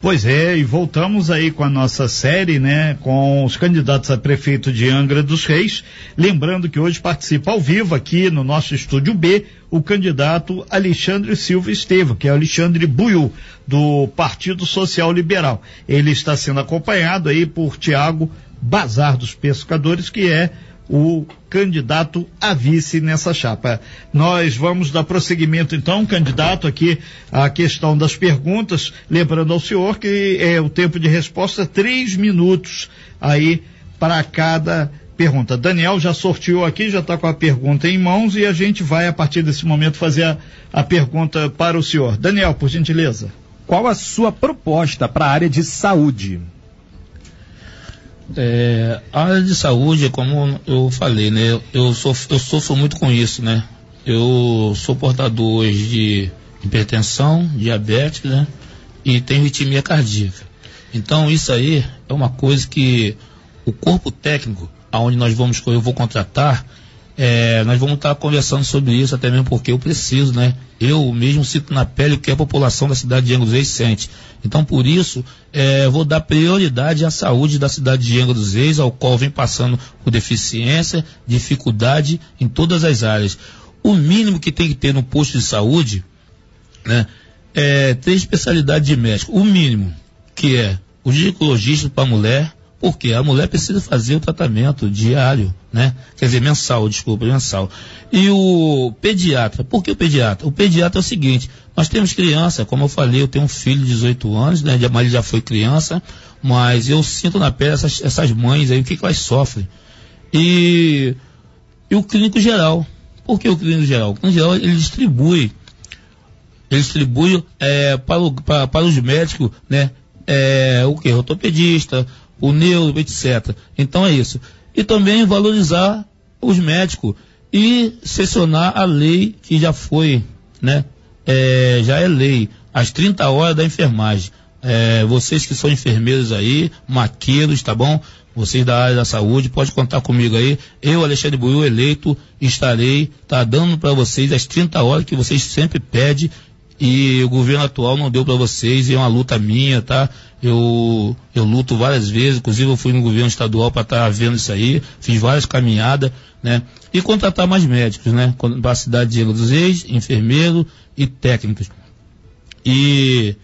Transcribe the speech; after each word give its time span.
Pois 0.00 0.24
é, 0.24 0.56
e 0.56 0.62
voltamos 0.62 1.28
aí 1.28 1.50
com 1.50 1.64
a 1.64 1.68
nossa 1.68 2.06
série, 2.06 2.60
né, 2.60 2.94
com 3.00 3.44
os 3.44 3.56
candidatos 3.56 4.12
a 4.12 4.16
prefeito 4.16 4.72
de 4.72 4.88
Angra 4.88 5.24
dos 5.24 5.44
Reis. 5.44 5.82
Lembrando 6.16 6.70
que 6.70 6.78
hoje 6.78 7.00
participa 7.00 7.50
ao 7.50 7.60
vivo 7.60 7.96
aqui 7.96 8.30
no 8.30 8.44
nosso 8.44 8.76
estúdio 8.76 9.12
B 9.12 9.46
o 9.68 9.82
candidato 9.82 10.64
Alexandre 10.70 11.34
Silva 11.34 11.72
Estevam, 11.72 12.14
que 12.14 12.28
é 12.28 12.30
Alexandre 12.30 12.86
Buiu, 12.86 13.32
do 13.66 14.06
Partido 14.14 14.64
Social 14.64 15.10
Liberal. 15.10 15.60
Ele 15.88 16.12
está 16.12 16.36
sendo 16.36 16.60
acompanhado 16.60 17.28
aí 17.28 17.44
por 17.44 17.76
Tiago 17.76 18.30
Bazar 18.62 19.16
dos 19.16 19.34
Pescadores, 19.34 20.08
que 20.10 20.30
é 20.30 20.52
o 20.88 21.26
candidato 21.50 22.26
a 22.40 22.54
vice 22.54 23.00
nessa 23.00 23.34
chapa. 23.34 23.80
Nós 24.12 24.56
vamos 24.56 24.90
dar 24.90 25.04
prosseguimento 25.04 25.74
então, 25.74 26.06
candidato, 26.06 26.66
aqui 26.66 26.98
à 27.30 27.48
questão 27.50 27.96
das 27.96 28.16
perguntas, 28.16 28.92
lembrando 29.10 29.52
ao 29.52 29.60
senhor 29.60 29.98
que 29.98 30.38
é 30.40 30.60
o 30.60 30.68
tempo 30.68 30.98
de 30.98 31.08
resposta 31.08 31.66
três 31.66 32.16
minutos 32.16 32.88
aí 33.20 33.62
para 33.98 34.22
cada 34.24 34.90
pergunta. 35.16 35.56
Daniel 35.56 35.98
já 35.98 36.14
sorteou 36.14 36.64
aqui, 36.64 36.88
já 36.88 37.00
está 37.00 37.18
com 37.18 37.26
a 37.26 37.34
pergunta 37.34 37.88
em 37.88 37.98
mãos 37.98 38.36
e 38.36 38.46
a 38.46 38.52
gente 38.52 38.82
vai 38.82 39.08
a 39.08 39.12
partir 39.12 39.42
desse 39.42 39.66
momento 39.66 39.96
fazer 39.96 40.22
a, 40.22 40.38
a 40.72 40.84
pergunta 40.84 41.50
para 41.50 41.76
o 41.76 41.82
senhor. 41.82 42.16
Daniel, 42.16 42.54
por 42.54 42.68
gentileza. 42.68 43.30
Qual 43.66 43.86
a 43.86 43.94
sua 43.94 44.32
proposta 44.32 45.08
para 45.08 45.26
a 45.26 45.30
área 45.30 45.50
de 45.50 45.62
saúde? 45.62 46.40
É, 48.36 49.00
a 49.12 49.24
área 49.24 49.42
de 49.42 49.54
saúde, 49.54 50.10
como 50.10 50.60
eu 50.66 50.90
falei, 50.90 51.30
né? 51.30 51.60
Eu, 51.72 51.94
sof, 51.94 52.26
eu 52.30 52.38
sofro 52.38 52.76
muito 52.76 52.96
com 52.96 53.10
isso, 53.10 53.42
né? 53.42 53.64
Eu 54.04 54.74
sou 54.76 54.94
portador 54.94 55.60
hoje 55.60 55.88
de 55.88 56.30
hipertensão, 56.62 57.48
diabetes, 57.54 58.22
né? 58.24 58.46
E 59.04 59.20
tenho 59.20 59.44
ritmia 59.44 59.82
cardíaca. 59.82 60.46
Então 60.92 61.30
isso 61.30 61.52
aí 61.52 61.84
é 62.08 62.12
uma 62.12 62.28
coisa 62.28 62.66
que 62.66 63.16
o 63.64 63.72
corpo 63.72 64.10
técnico, 64.10 64.70
aonde 64.90 65.16
nós 65.16 65.34
vamos, 65.34 65.62
eu 65.66 65.80
vou 65.80 65.94
contratar, 65.94 66.64
é, 67.20 67.64
nós 67.64 67.80
vamos 67.80 67.96
estar 67.96 68.14
conversando 68.14 68.62
sobre 68.62 68.94
isso, 68.94 69.12
até 69.12 69.28
mesmo 69.28 69.44
porque 69.44 69.72
eu 69.72 69.78
preciso, 69.78 70.32
né? 70.32 70.54
Eu 70.78 71.12
mesmo 71.12 71.44
sinto 71.44 71.74
na 71.74 71.84
pele 71.84 72.14
o 72.14 72.18
que 72.20 72.30
a 72.30 72.36
população 72.36 72.88
da 72.88 72.94
cidade 72.94 73.26
de 73.26 73.34
Angra 73.34 73.44
dos 73.44 73.54
Reis 73.54 73.66
sente. 73.66 74.08
Então, 74.44 74.64
por 74.64 74.86
isso, 74.86 75.24
é, 75.52 75.88
vou 75.88 76.04
dar 76.04 76.20
prioridade 76.20 77.04
à 77.04 77.10
saúde 77.10 77.58
da 77.58 77.68
cidade 77.68 78.06
de 78.06 78.20
Angra 78.20 78.34
dos 78.34 78.54
Reis, 78.54 78.78
ao 78.78 78.92
qual 78.92 79.18
vem 79.18 79.30
passando 79.30 79.76
por 80.04 80.12
deficiência, 80.12 81.04
dificuldade 81.26 82.20
em 82.40 82.46
todas 82.46 82.84
as 82.84 83.02
áreas. 83.02 83.36
O 83.82 83.94
mínimo 83.94 84.38
que 84.38 84.52
tem 84.52 84.68
que 84.68 84.76
ter 84.76 84.94
no 84.94 85.02
posto 85.02 85.38
de 85.38 85.42
saúde, 85.42 86.04
né? 86.86 87.04
É 87.52 87.94
três 87.94 88.20
especialidades 88.20 88.86
de 88.86 88.96
médico. 88.96 89.32
O 89.32 89.44
mínimo, 89.44 89.92
que 90.36 90.54
é 90.54 90.78
o 91.02 91.10
ginecologista 91.10 91.90
para 91.90 92.06
mulher, 92.06 92.52
porque 92.80 93.12
a 93.12 93.22
mulher 93.22 93.48
precisa 93.48 93.80
fazer 93.80 94.16
o 94.16 94.20
tratamento 94.20 94.88
diário, 94.88 95.52
né? 95.72 95.94
Quer 96.16 96.26
dizer, 96.26 96.40
mensal, 96.40 96.88
desculpa, 96.88 97.24
mensal. 97.24 97.68
E 98.12 98.30
o 98.30 98.92
pediatra, 99.00 99.64
por 99.64 99.82
que 99.82 99.90
o 99.90 99.96
pediatra? 99.96 100.46
O 100.46 100.52
pediatra 100.52 100.98
é 100.98 101.00
o 101.00 101.02
seguinte, 101.02 101.50
nós 101.76 101.88
temos 101.88 102.12
criança, 102.12 102.64
como 102.64 102.84
eu 102.84 102.88
falei, 102.88 103.22
eu 103.22 103.28
tenho 103.28 103.44
um 103.44 103.48
filho 103.48 103.80
de 103.80 103.86
18 103.86 104.36
anos, 104.36 104.62
né? 104.62 104.78
Mas 104.92 105.02
ele 105.02 105.10
já 105.10 105.22
foi 105.22 105.40
criança, 105.40 106.02
mas 106.42 106.88
eu 106.88 107.02
sinto 107.02 107.38
na 107.38 107.50
pele 107.50 107.72
essas, 107.72 108.00
essas 108.02 108.30
mães 108.30 108.70
aí, 108.70 108.80
o 108.80 108.84
que, 108.84 108.96
que 108.96 109.04
elas 109.04 109.18
sofrem. 109.18 109.68
E, 110.32 111.16
e 111.90 111.96
o 111.96 112.02
clínico 112.02 112.40
geral. 112.40 112.86
Por 113.24 113.38
que 113.40 113.48
o 113.48 113.56
clínico 113.56 113.86
geral? 113.86 114.10
O 114.10 114.14
clínico 114.14 114.38
geral, 114.38 114.54
ele 114.54 114.76
distribui 114.76 115.52
ele 116.70 116.80
distribui 116.82 117.42
é, 117.58 117.96
para, 117.96 118.20
o, 118.20 118.32
para, 118.32 118.66
para 118.66 118.84
os 118.84 118.98
médicos, 118.98 119.50
né? 119.68 119.90
É, 120.26 120.84
o 120.86 120.94
que? 120.94 121.10
Ortopedista, 121.10 122.06
o 122.40 122.52
neuro, 122.52 122.98
etc. 122.98 123.54
Então 123.76 124.06
é 124.06 124.12
isso. 124.12 124.40
E 124.74 124.84
também 124.84 125.24
valorizar 125.24 126.04
os 126.40 126.58
médicos 126.58 127.14
e 127.52 127.94
sessionar 128.02 128.72
a 128.76 128.84
lei 128.84 129.34
que 129.42 129.58
já 129.58 129.72
foi, 129.72 130.22
né? 130.60 130.84
É, 131.26 131.80
já 131.84 131.98
é 131.98 132.08
lei, 132.08 132.48
as 132.72 132.90
30 132.90 133.28
horas 133.28 133.56
da 133.56 133.64
enfermagem. 133.64 134.30
É, 134.62 135.04
vocês 135.04 135.46
que 135.46 135.54
são 135.54 135.70
enfermeiros 135.70 136.32
aí, 136.32 136.70
maqueiros, 136.86 137.62
tá 137.62 137.74
bom? 137.74 138.00
Vocês 138.34 138.64
da 138.64 138.84
área 138.84 138.96
da 138.96 139.04
saúde, 139.04 139.48
pode 139.48 139.72
contar 139.72 140.00
comigo 140.00 140.36
aí. 140.36 140.58
Eu, 140.80 141.02
Alexandre 141.02 141.36
Buiu, 141.36 141.64
eleito, 141.64 142.16
estarei, 142.40 143.10
tá 143.26 143.42
dando 143.44 143.78
para 143.78 143.92
vocês 143.92 144.32
as 144.32 144.46
30 144.46 144.82
horas 144.82 145.04
que 145.04 145.16
vocês 145.16 145.42
sempre 145.42 145.80
pedem 145.80 146.30
e 146.80 147.22
o 147.24 147.28
governo 147.28 147.64
atual 147.64 147.96
não 147.96 148.10
deu 148.10 148.24
para 148.24 148.34
vocês 148.34 148.88
e 148.88 148.94
é 148.94 148.96
uma 148.96 149.08
luta 149.08 149.38
minha, 149.38 149.82
tá? 149.82 150.08
Eu, 150.40 151.16
eu 151.34 151.44
luto 151.44 151.76
várias 151.76 152.08
vezes, 152.08 152.38
inclusive 152.38 152.70
eu 152.70 152.76
fui 152.76 152.92
no 152.92 153.02
governo 153.02 153.26
estadual 153.26 153.70
para 153.70 153.82
estar 153.82 154.04
tá 154.04 154.08
vendo 154.08 154.36
isso 154.36 154.52
aí, 154.52 154.80
fiz 155.00 155.20
várias 155.20 155.44
caminhadas, 155.44 156.12
né? 156.42 156.62
E 156.92 157.02
contratar 157.02 157.48
mais 157.48 157.64
médicos, 157.64 158.12
né? 158.12 158.32
Para 158.62 158.70
a 158.70 158.74
cidade 158.76 159.10
de 159.10 159.22
Angra 159.22 159.34
dos 159.34 159.50
Reis, 159.50 159.84
enfermeiro 159.88 160.64
e 160.96 161.06
técnicos. 161.06 161.68
E, 162.64 163.34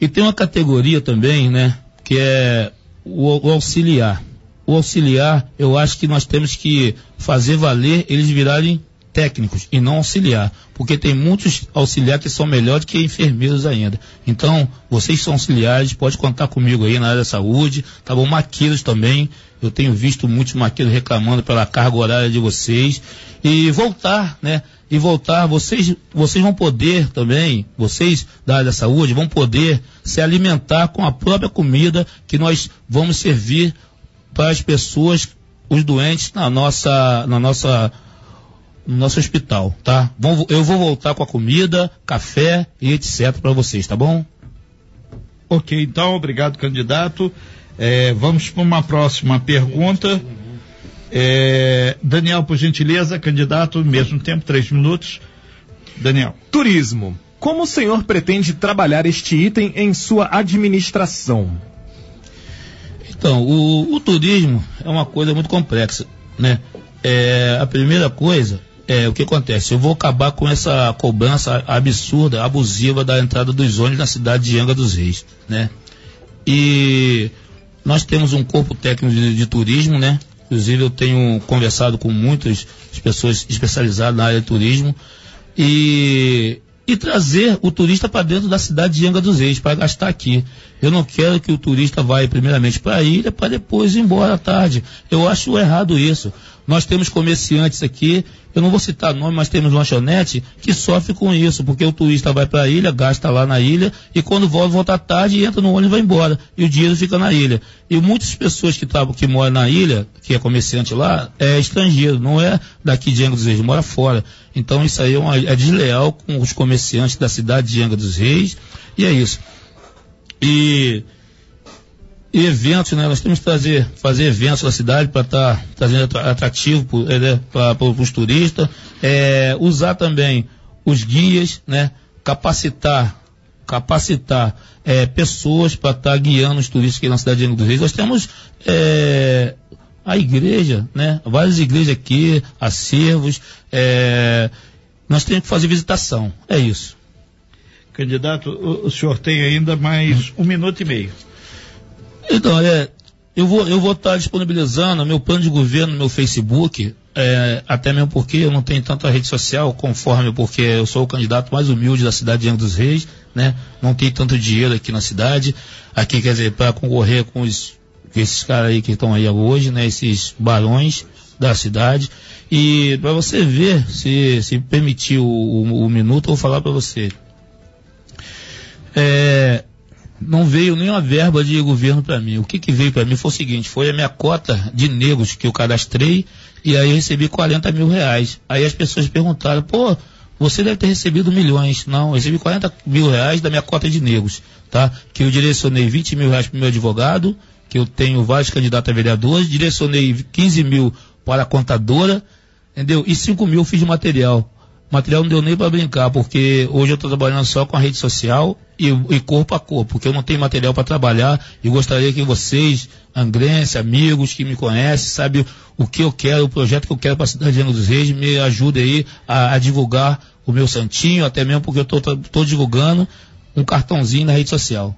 e 0.00 0.08
tem 0.08 0.24
uma 0.24 0.32
categoria 0.32 1.00
também, 1.00 1.48
né? 1.48 1.78
Que 2.02 2.18
é 2.18 2.72
o, 3.04 3.46
o 3.46 3.50
auxiliar. 3.52 4.22
O 4.66 4.74
auxiliar, 4.74 5.48
eu 5.56 5.78
acho 5.78 5.96
que 5.98 6.08
nós 6.08 6.24
temos 6.24 6.56
que 6.56 6.96
fazer 7.16 7.56
valer 7.56 8.04
eles 8.08 8.28
virarem 8.28 8.80
técnicos 9.16 9.66
e 9.72 9.80
não 9.80 9.96
auxiliar, 9.96 10.52
porque 10.74 10.98
tem 10.98 11.14
muitos 11.14 11.62
auxiliares 11.72 12.22
que 12.22 12.28
são 12.28 12.44
melhores 12.44 12.84
que 12.84 13.02
enfermeiros 13.02 13.64
ainda. 13.64 13.98
Então, 14.26 14.68
vocês 14.90 15.22
são 15.22 15.32
auxiliares, 15.32 15.94
pode 15.94 16.18
contar 16.18 16.48
comigo 16.48 16.84
aí 16.84 16.98
na 16.98 17.06
área 17.06 17.20
da 17.20 17.24
saúde, 17.24 17.82
tá 18.04 18.14
bom? 18.14 18.26
Maqueiros 18.26 18.82
também, 18.82 19.30
eu 19.62 19.70
tenho 19.70 19.94
visto 19.94 20.28
muitos 20.28 20.52
maqueiros 20.52 20.92
reclamando 20.92 21.42
pela 21.42 21.64
carga 21.64 21.96
horária 21.96 22.28
de 22.28 22.38
vocês 22.38 23.00
e 23.42 23.70
voltar, 23.70 24.38
né? 24.42 24.62
E 24.90 24.98
voltar, 24.98 25.46
vocês, 25.46 25.96
vocês 26.12 26.44
vão 26.44 26.52
poder 26.52 27.08
também, 27.08 27.64
vocês 27.78 28.26
da 28.44 28.56
área 28.56 28.66
da 28.66 28.72
saúde, 28.72 29.14
vão 29.14 29.26
poder 29.26 29.80
se 30.04 30.20
alimentar 30.20 30.88
com 30.88 31.06
a 31.06 31.10
própria 31.10 31.48
comida 31.48 32.06
que 32.26 32.36
nós 32.36 32.68
vamos 32.86 33.16
servir 33.16 33.74
para 34.34 34.50
as 34.50 34.60
pessoas, 34.60 35.26
os 35.70 35.82
doentes 35.82 36.32
na 36.34 36.50
nossa, 36.50 37.26
na 37.26 37.40
nossa 37.40 37.90
no 38.86 38.96
nosso 38.96 39.18
hospital, 39.18 39.74
tá? 39.82 40.10
Eu 40.48 40.62
vou 40.62 40.78
voltar 40.78 41.14
com 41.14 41.22
a 41.22 41.26
comida, 41.26 41.90
café 42.06 42.66
e 42.80 42.92
etc 42.92 43.32
para 43.40 43.52
vocês, 43.52 43.86
tá 43.86 43.96
bom? 43.96 44.24
Ok, 45.48 45.80
então, 45.80 46.14
obrigado, 46.14 46.56
candidato. 46.58 47.32
É, 47.78 48.12
vamos 48.14 48.50
para 48.50 48.62
uma 48.62 48.82
próxima 48.82 49.38
pergunta. 49.38 50.20
É, 51.10 51.96
Daniel, 52.02 52.42
por 52.42 52.56
gentileza, 52.56 53.18
candidato, 53.18 53.84
mesmo 53.84 54.18
tempo, 54.18 54.44
três 54.44 54.70
minutos. 54.70 55.20
Daniel. 55.96 56.34
Turismo. 56.50 57.18
Como 57.38 57.62
o 57.62 57.66
senhor 57.66 58.02
pretende 58.04 58.54
trabalhar 58.54 59.06
este 59.06 59.36
item 59.36 59.72
em 59.76 59.92
sua 59.94 60.28
administração? 60.30 61.50
Então, 63.10 63.42
o, 63.42 63.94
o 63.94 64.00
turismo 64.00 64.62
é 64.84 64.88
uma 64.88 65.06
coisa 65.06 65.32
muito 65.32 65.48
complexa, 65.48 66.06
né? 66.38 66.60
É, 67.02 67.58
a 67.60 67.66
primeira 67.66 68.10
coisa 68.10 68.60
é, 68.88 69.08
o 69.08 69.12
que 69.12 69.22
acontece? 69.22 69.74
Eu 69.74 69.78
vou 69.78 69.92
acabar 69.92 70.32
com 70.32 70.48
essa 70.48 70.94
cobrança 70.98 71.64
absurda, 71.66 72.44
abusiva 72.44 73.04
da 73.04 73.18
entrada 73.18 73.52
dos 73.52 73.78
ônibus 73.78 73.98
na 73.98 74.06
cidade 74.06 74.44
de 74.44 74.58
Angra 74.58 74.74
dos 74.74 74.94
Reis, 74.94 75.24
né? 75.48 75.70
E 76.46 77.30
nós 77.84 78.04
temos 78.04 78.32
um 78.32 78.44
corpo 78.44 78.74
técnico 78.74 79.14
de, 79.14 79.34
de 79.34 79.46
turismo, 79.46 79.98
né? 79.98 80.20
Inclusive 80.44 80.84
eu 80.84 80.90
tenho 80.90 81.40
conversado 81.40 81.98
com 81.98 82.10
muitas 82.10 82.66
pessoas 83.02 83.44
especializadas 83.48 84.16
na 84.16 84.26
área 84.26 84.40
de 84.40 84.46
turismo 84.46 84.94
e 85.58 86.60
e 86.86 86.96
trazer 86.96 87.58
o 87.62 87.72
turista 87.72 88.08
para 88.08 88.22
dentro 88.22 88.48
da 88.48 88.58
cidade 88.58 88.94
de 88.94 89.06
Angra 89.06 89.20
dos 89.20 89.40
Reis, 89.40 89.58
para 89.58 89.74
gastar 89.74 90.06
aqui. 90.06 90.44
Eu 90.80 90.90
não 90.90 91.02
quero 91.02 91.40
que 91.40 91.50
o 91.50 91.58
turista 91.58 92.02
vá 92.02 92.26
primeiramente 92.28 92.78
para 92.78 92.96
a 92.96 93.02
ilha, 93.02 93.32
para 93.32 93.48
depois 93.48 93.96
ir 93.96 94.00
embora 94.00 94.34
à 94.34 94.38
tarde. 94.38 94.84
Eu 95.10 95.28
acho 95.28 95.58
errado 95.58 95.98
isso. 95.98 96.32
Nós 96.66 96.84
temos 96.84 97.08
comerciantes 97.08 97.82
aqui, 97.82 98.24
eu 98.54 98.60
não 98.60 98.70
vou 98.70 98.80
citar 98.80 99.14
nome, 99.14 99.36
mas 99.36 99.48
temos 99.48 99.72
lanchonete 99.72 100.42
que 100.60 100.74
sofre 100.74 101.14
com 101.14 101.32
isso, 101.32 101.62
porque 101.62 101.84
o 101.84 101.92
turista 101.92 102.32
vai 102.32 102.46
para 102.46 102.62
a 102.62 102.68
ilha, 102.68 102.90
gasta 102.90 103.30
lá 103.30 103.46
na 103.46 103.60
ilha, 103.60 103.92
e 104.14 104.20
quando 104.20 104.48
volta, 104.48 104.68
volta 104.68 104.98
tarde, 104.98 105.44
entra 105.44 105.60
no 105.60 105.70
ônibus 105.70 105.88
e 105.88 105.90
vai 105.90 106.00
embora. 106.00 106.38
E 106.56 106.64
o 106.64 106.68
dinheiro 106.68 106.96
fica 106.96 107.18
na 107.18 107.32
ilha. 107.32 107.62
E 107.88 108.00
muitas 108.00 108.34
pessoas 108.34 108.76
que, 108.76 108.86
que 109.16 109.26
moram 109.28 109.52
na 109.52 109.68
ilha, 109.68 110.08
que 110.22 110.34
é 110.34 110.38
comerciante 110.38 110.92
lá, 110.92 111.30
é 111.38 111.58
estrangeiro, 111.58 112.18
não 112.18 112.40
é 112.40 112.58
daqui 112.84 113.12
de 113.12 113.22
Angra 113.22 113.36
dos 113.36 113.46
Reis, 113.46 113.60
mora 113.60 113.82
fora. 113.82 114.24
Então 114.54 114.84
isso 114.84 115.00
aí 115.02 115.14
é, 115.14 115.18
uma, 115.18 115.36
é 115.36 115.54
desleal 115.54 116.12
com 116.12 116.40
os 116.40 116.52
comerciantes 116.52 117.16
da 117.16 117.28
cidade 117.28 117.68
de 117.68 117.82
Angra 117.82 117.96
dos 117.96 118.16
Reis, 118.16 118.56
e 118.98 119.04
é 119.04 119.12
isso. 119.12 119.38
E 120.42 121.04
eventos, 122.44 122.92
né? 122.92 123.08
Nós 123.08 123.20
temos 123.20 123.38
que 123.38 123.44
trazer, 123.44 123.86
fazer 123.96 124.24
eventos 124.24 124.62
na 124.62 124.70
cidade 124.70 125.10
para 125.10 125.22
estar 125.22 125.56
tá 125.56 125.64
trazendo 125.74 126.18
atrativo 126.18 127.06
é, 127.08 127.18
né? 127.18 127.40
para 127.52 127.84
os 127.84 128.10
turistas, 128.10 128.68
é, 129.02 129.56
usar 129.58 129.94
também 129.94 130.46
os 130.84 131.02
guias, 131.02 131.62
né? 131.66 131.90
Capacitar 132.22 133.22
capacitar 133.66 134.56
é, 134.84 135.06
pessoas 135.06 135.74
para 135.74 135.90
estar 135.90 136.12
tá 136.12 136.16
guiando 136.16 136.60
os 136.60 136.68
turistas 136.68 136.98
aqui 136.98 137.08
na 137.08 137.18
cidade 137.18 137.40
de 137.40 137.46
Angra 137.46 137.56
dos 137.56 137.66
Reis. 137.66 137.80
Nós 137.80 137.92
temos 137.92 138.28
é, 138.64 139.54
a 140.04 140.16
igreja, 140.16 140.88
né? 140.94 141.20
Várias 141.24 141.58
igrejas 141.58 141.88
aqui, 141.88 142.42
acervos. 142.60 143.40
É, 143.72 144.50
nós 145.08 145.24
temos 145.24 145.42
que 145.42 145.48
fazer 145.48 145.66
visitação. 145.66 146.32
É 146.48 146.56
isso. 146.56 146.96
Candidato, 147.92 148.50
o, 148.50 148.86
o 148.86 148.90
senhor 148.90 149.18
tem 149.18 149.42
ainda 149.42 149.74
mais 149.74 150.32
um 150.38 150.44
minuto 150.44 150.80
e 150.80 150.84
meio. 150.84 151.10
Então, 152.30 152.60
é, 152.60 152.88
eu 153.34 153.46
vou 153.46 153.68
eu 153.68 153.80
vou 153.80 153.92
estar 153.92 154.16
disponibilizando 154.16 155.04
meu 155.04 155.20
plano 155.20 155.42
de 155.42 155.50
governo 155.50 155.92
no 155.92 155.98
meu 155.98 156.08
Facebook, 156.08 156.94
é, 157.14 157.62
até 157.68 157.92
mesmo 157.92 158.08
porque 158.08 158.38
eu 158.38 158.50
não 158.50 158.62
tenho 158.62 158.82
tanta 158.82 159.10
rede 159.10 159.26
social 159.26 159.74
conforme 159.74 160.32
porque 160.32 160.62
eu 160.62 160.86
sou 160.86 161.04
o 161.04 161.06
candidato 161.06 161.52
mais 161.52 161.68
humilde 161.68 162.02
da 162.02 162.12
cidade 162.12 162.42
de 162.42 162.48
Angra 162.48 162.64
dos 162.64 162.74
Reis, 162.74 163.06
né? 163.34 163.54
Não 163.82 163.94
tem 163.94 164.10
tanto 164.10 164.38
dinheiro 164.38 164.74
aqui 164.74 164.90
na 164.90 165.00
cidade. 165.00 165.54
Aqui, 165.94 166.22
quer 166.22 166.30
dizer, 166.30 166.52
para 166.52 166.72
concorrer 166.72 167.24
com 167.24 167.42
os, 167.42 167.74
esses 168.14 168.42
caras 168.42 168.70
aí 168.70 168.80
que 168.80 168.92
estão 168.92 169.12
aí 169.12 169.28
hoje, 169.28 169.70
né? 169.70 169.86
Esses 169.86 170.34
barões 170.38 171.04
da 171.38 171.54
cidade. 171.54 172.10
E 172.50 172.98
para 173.02 173.12
você 173.12 173.44
ver, 173.44 173.86
se, 173.88 174.42
se 174.42 174.58
permitir 174.58 175.18
o, 175.18 175.26
o, 175.26 175.84
o 175.84 175.90
minuto, 175.90 176.26
eu 176.26 176.34
vou 176.34 176.36
falar 176.36 176.60
para 176.60 176.72
você. 176.72 177.10
É, 178.94 179.35
não 180.20 180.44
veio 180.44 180.76
nenhuma 180.76 181.00
verba 181.00 181.44
de 181.44 181.60
governo 181.60 182.02
para 182.02 182.20
mim. 182.20 182.38
O 182.38 182.44
que, 182.44 182.58
que 182.58 182.72
veio 182.72 182.92
para 182.92 183.04
mim 183.04 183.16
foi 183.16 183.28
o 183.28 183.34
seguinte, 183.34 183.68
foi 183.68 183.90
a 183.90 183.92
minha 183.92 184.08
cota 184.08 184.70
de 184.72 184.88
negros 184.88 185.34
que 185.34 185.46
eu 185.46 185.52
cadastrei 185.52 186.24
e 186.64 186.76
aí 186.76 186.92
recebi 186.92 187.28
40 187.28 187.70
mil 187.72 187.88
reais. 187.88 188.40
Aí 188.48 188.64
as 188.64 188.72
pessoas 188.72 189.08
perguntaram, 189.08 189.62
pô, 189.62 189.96
você 190.38 190.62
deve 190.62 190.76
ter 190.76 190.86
recebido 190.86 191.30
milhões. 191.30 191.86
Não, 191.86 192.08
eu 192.08 192.14
recebi 192.14 192.38
40 192.38 192.72
mil 192.86 193.10
reais 193.10 193.40
da 193.40 193.50
minha 193.50 193.62
cota 193.62 193.88
de 193.88 194.00
negros, 194.00 194.42
tá? 194.70 194.90
Que 195.12 195.22
eu 195.22 195.30
direcionei 195.30 195.88
20 195.88 196.16
mil 196.16 196.30
reais 196.30 196.46
para 196.46 196.58
meu 196.58 196.68
advogado, 196.68 197.36
que 197.68 197.78
eu 197.78 197.86
tenho 197.86 198.24
vários 198.24 198.50
candidatos 198.50 198.90
a 198.90 198.94
vereadores, 198.94 199.48
direcionei 199.48 200.14
15 200.32 200.64
mil 200.64 200.92
para 201.24 201.42
a 201.42 201.46
contadora, 201.46 202.22
entendeu? 202.72 203.04
E 203.06 203.14
5 203.14 203.46
mil 203.46 203.60
eu 203.60 203.64
fiz 203.64 203.80
de 203.80 203.86
material. 203.86 204.52
O 204.90 204.94
material 204.94 205.22
não 205.22 205.28
deu 205.28 205.42
nem 205.42 205.56
para 205.56 205.68
brincar, 205.68 206.10
porque 206.10 206.68
hoje 206.70 206.92
eu 206.92 206.94
estou 206.94 207.10
trabalhando 207.10 207.44
só 207.44 207.66
com 207.66 207.76
a 207.76 207.80
rede 207.80 207.96
social 207.96 208.56
e, 208.78 208.88
e, 208.88 209.20
corpo 209.20 209.54
a 209.54 209.60
corpo, 209.60 209.92
porque 209.92 210.08
eu 210.08 210.12
não 210.12 210.22
tenho 210.22 210.38
material 210.38 210.74
para 210.74 210.84
trabalhar 210.84 211.44
e 211.64 211.68
gostaria 211.68 212.12
que 212.12 212.22
vocês, 212.22 212.88
angrense, 213.14 213.78
amigos 213.78 214.34
que 214.34 214.44
me 214.44 214.54
conhecem, 214.54 215.08
sabe 215.08 215.46
o 215.76 215.86
que 215.86 216.02
eu 216.02 216.12
quero, 216.12 216.44
o 216.44 216.48
projeto 216.48 216.86
que 216.86 216.92
eu 216.92 216.98
quero 216.98 217.16
para 217.16 217.24
a 217.24 217.28
cidade 217.28 217.52
de 217.52 217.60
Angra 217.62 217.72
dos 217.72 217.88
Reis, 217.88 218.10
me 218.10 218.38
ajude 218.38 218.80
aí 218.80 219.06
a, 219.26 219.54
a, 219.54 219.58
divulgar 219.58 220.20
o 220.44 220.52
meu 220.52 220.68
santinho, 220.68 221.24
até 221.24 221.44
mesmo 221.44 221.62
porque 221.62 221.80
eu 221.80 221.98
estou 221.98 222.44
divulgando 222.44 223.08
um 223.56 223.64
cartãozinho 223.64 224.26
na 224.26 224.32
rede 224.32 224.50
social. 224.50 224.94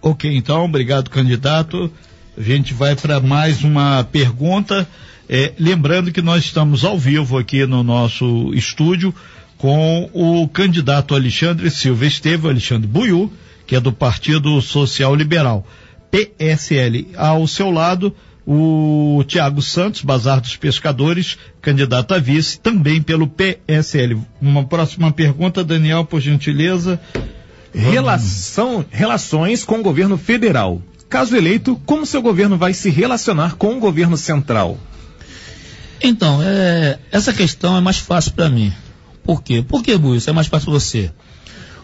Ok, 0.00 0.34
então, 0.36 0.64
obrigado, 0.64 1.08
candidato. 1.08 1.90
A 2.36 2.42
gente 2.42 2.74
vai 2.74 2.94
para 2.94 3.20
mais 3.20 3.62
uma 3.62 4.04
pergunta. 4.04 4.86
É, 5.28 5.52
lembrando 5.58 6.12
que 6.12 6.20
nós 6.20 6.44
estamos 6.44 6.84
ao 6.84 6.98
vivo 6.98 7.38
aqui 7.38 7.64
no 7.66 7.82
nosso 7.82 8.52
estúdio 8.52 9.14
com 9.62 10.10
o 10.12 10.48
candidato 10.48 11.14
Alexandre 11.14 11.70
Silva 11.70 12.04
Estevam, 12.04 12.50
Alexandre 12.50 12.88
Buiu, 12.88 13.32
que 13.64 13.76
é 13.76 13.80
do 13.80 13.92
Partido 13.92 14.60
Social 14.60 15.14
Liberal, 15.14 15.64
PSL. 16.10 17.06
Ao 17.16 17.46
seu 17.46 17.70
lado, 17.70 18.12
o 18.44 19.22
Tiago 19.24 19.62
Santos, 19.62 20.02
Bazar 20.02 20.40
dos 20.40 20.56
Pescadores, 20.56 21.38
candidato 21.60 22.12
a 22.12 22.18
vice, 22.18 22.58
também 22.58 23.00
pelo 23.00 23.28
PSL. 23.28 24.20
Uma 24.40 24.64
próxima 24.64 25.12
pergunta, 25.12 25.62
Daniel, 25.62 26.04
por 26.04 26.20
gentileza. 26.20 27.00
Relação, 27.72 28.84
relações 28.90 29.64
com 29.64 29.78
o 29.78 29.82
governo 29.84 30.18
federal. 30.18 30.82
Caso 31.08 31.36
eleito, 31.36 31.80
como 31.86 32.04
seu 32.04 32.20
governo 32.20 32.56
vai 32.56 32.74
se 32.74 32.90
relacionar 32.90 33.54
com 33.54 33.76
o 33.76 33.78
governo 33.78 34.16
central? 34.16 34.76
Então, 36.02 36.42
é, 36.42 36.98
essa 37.12 37.32
questão 37.32 37.76
é 37.76 37.80
mais 37.80 37.98
fácil 37.98 38.32
para 38.32 38.48
mim. 38.48 38.72
Por 39.24 39.42
quê? 39.42 39.62
Por 39.62 39.82
que, 39.82 39.92
isso 39.92 40.30
é 40.30 40.32
mais 40.32 40.46
fácil 40.46 40.72
você? 40.72 41.10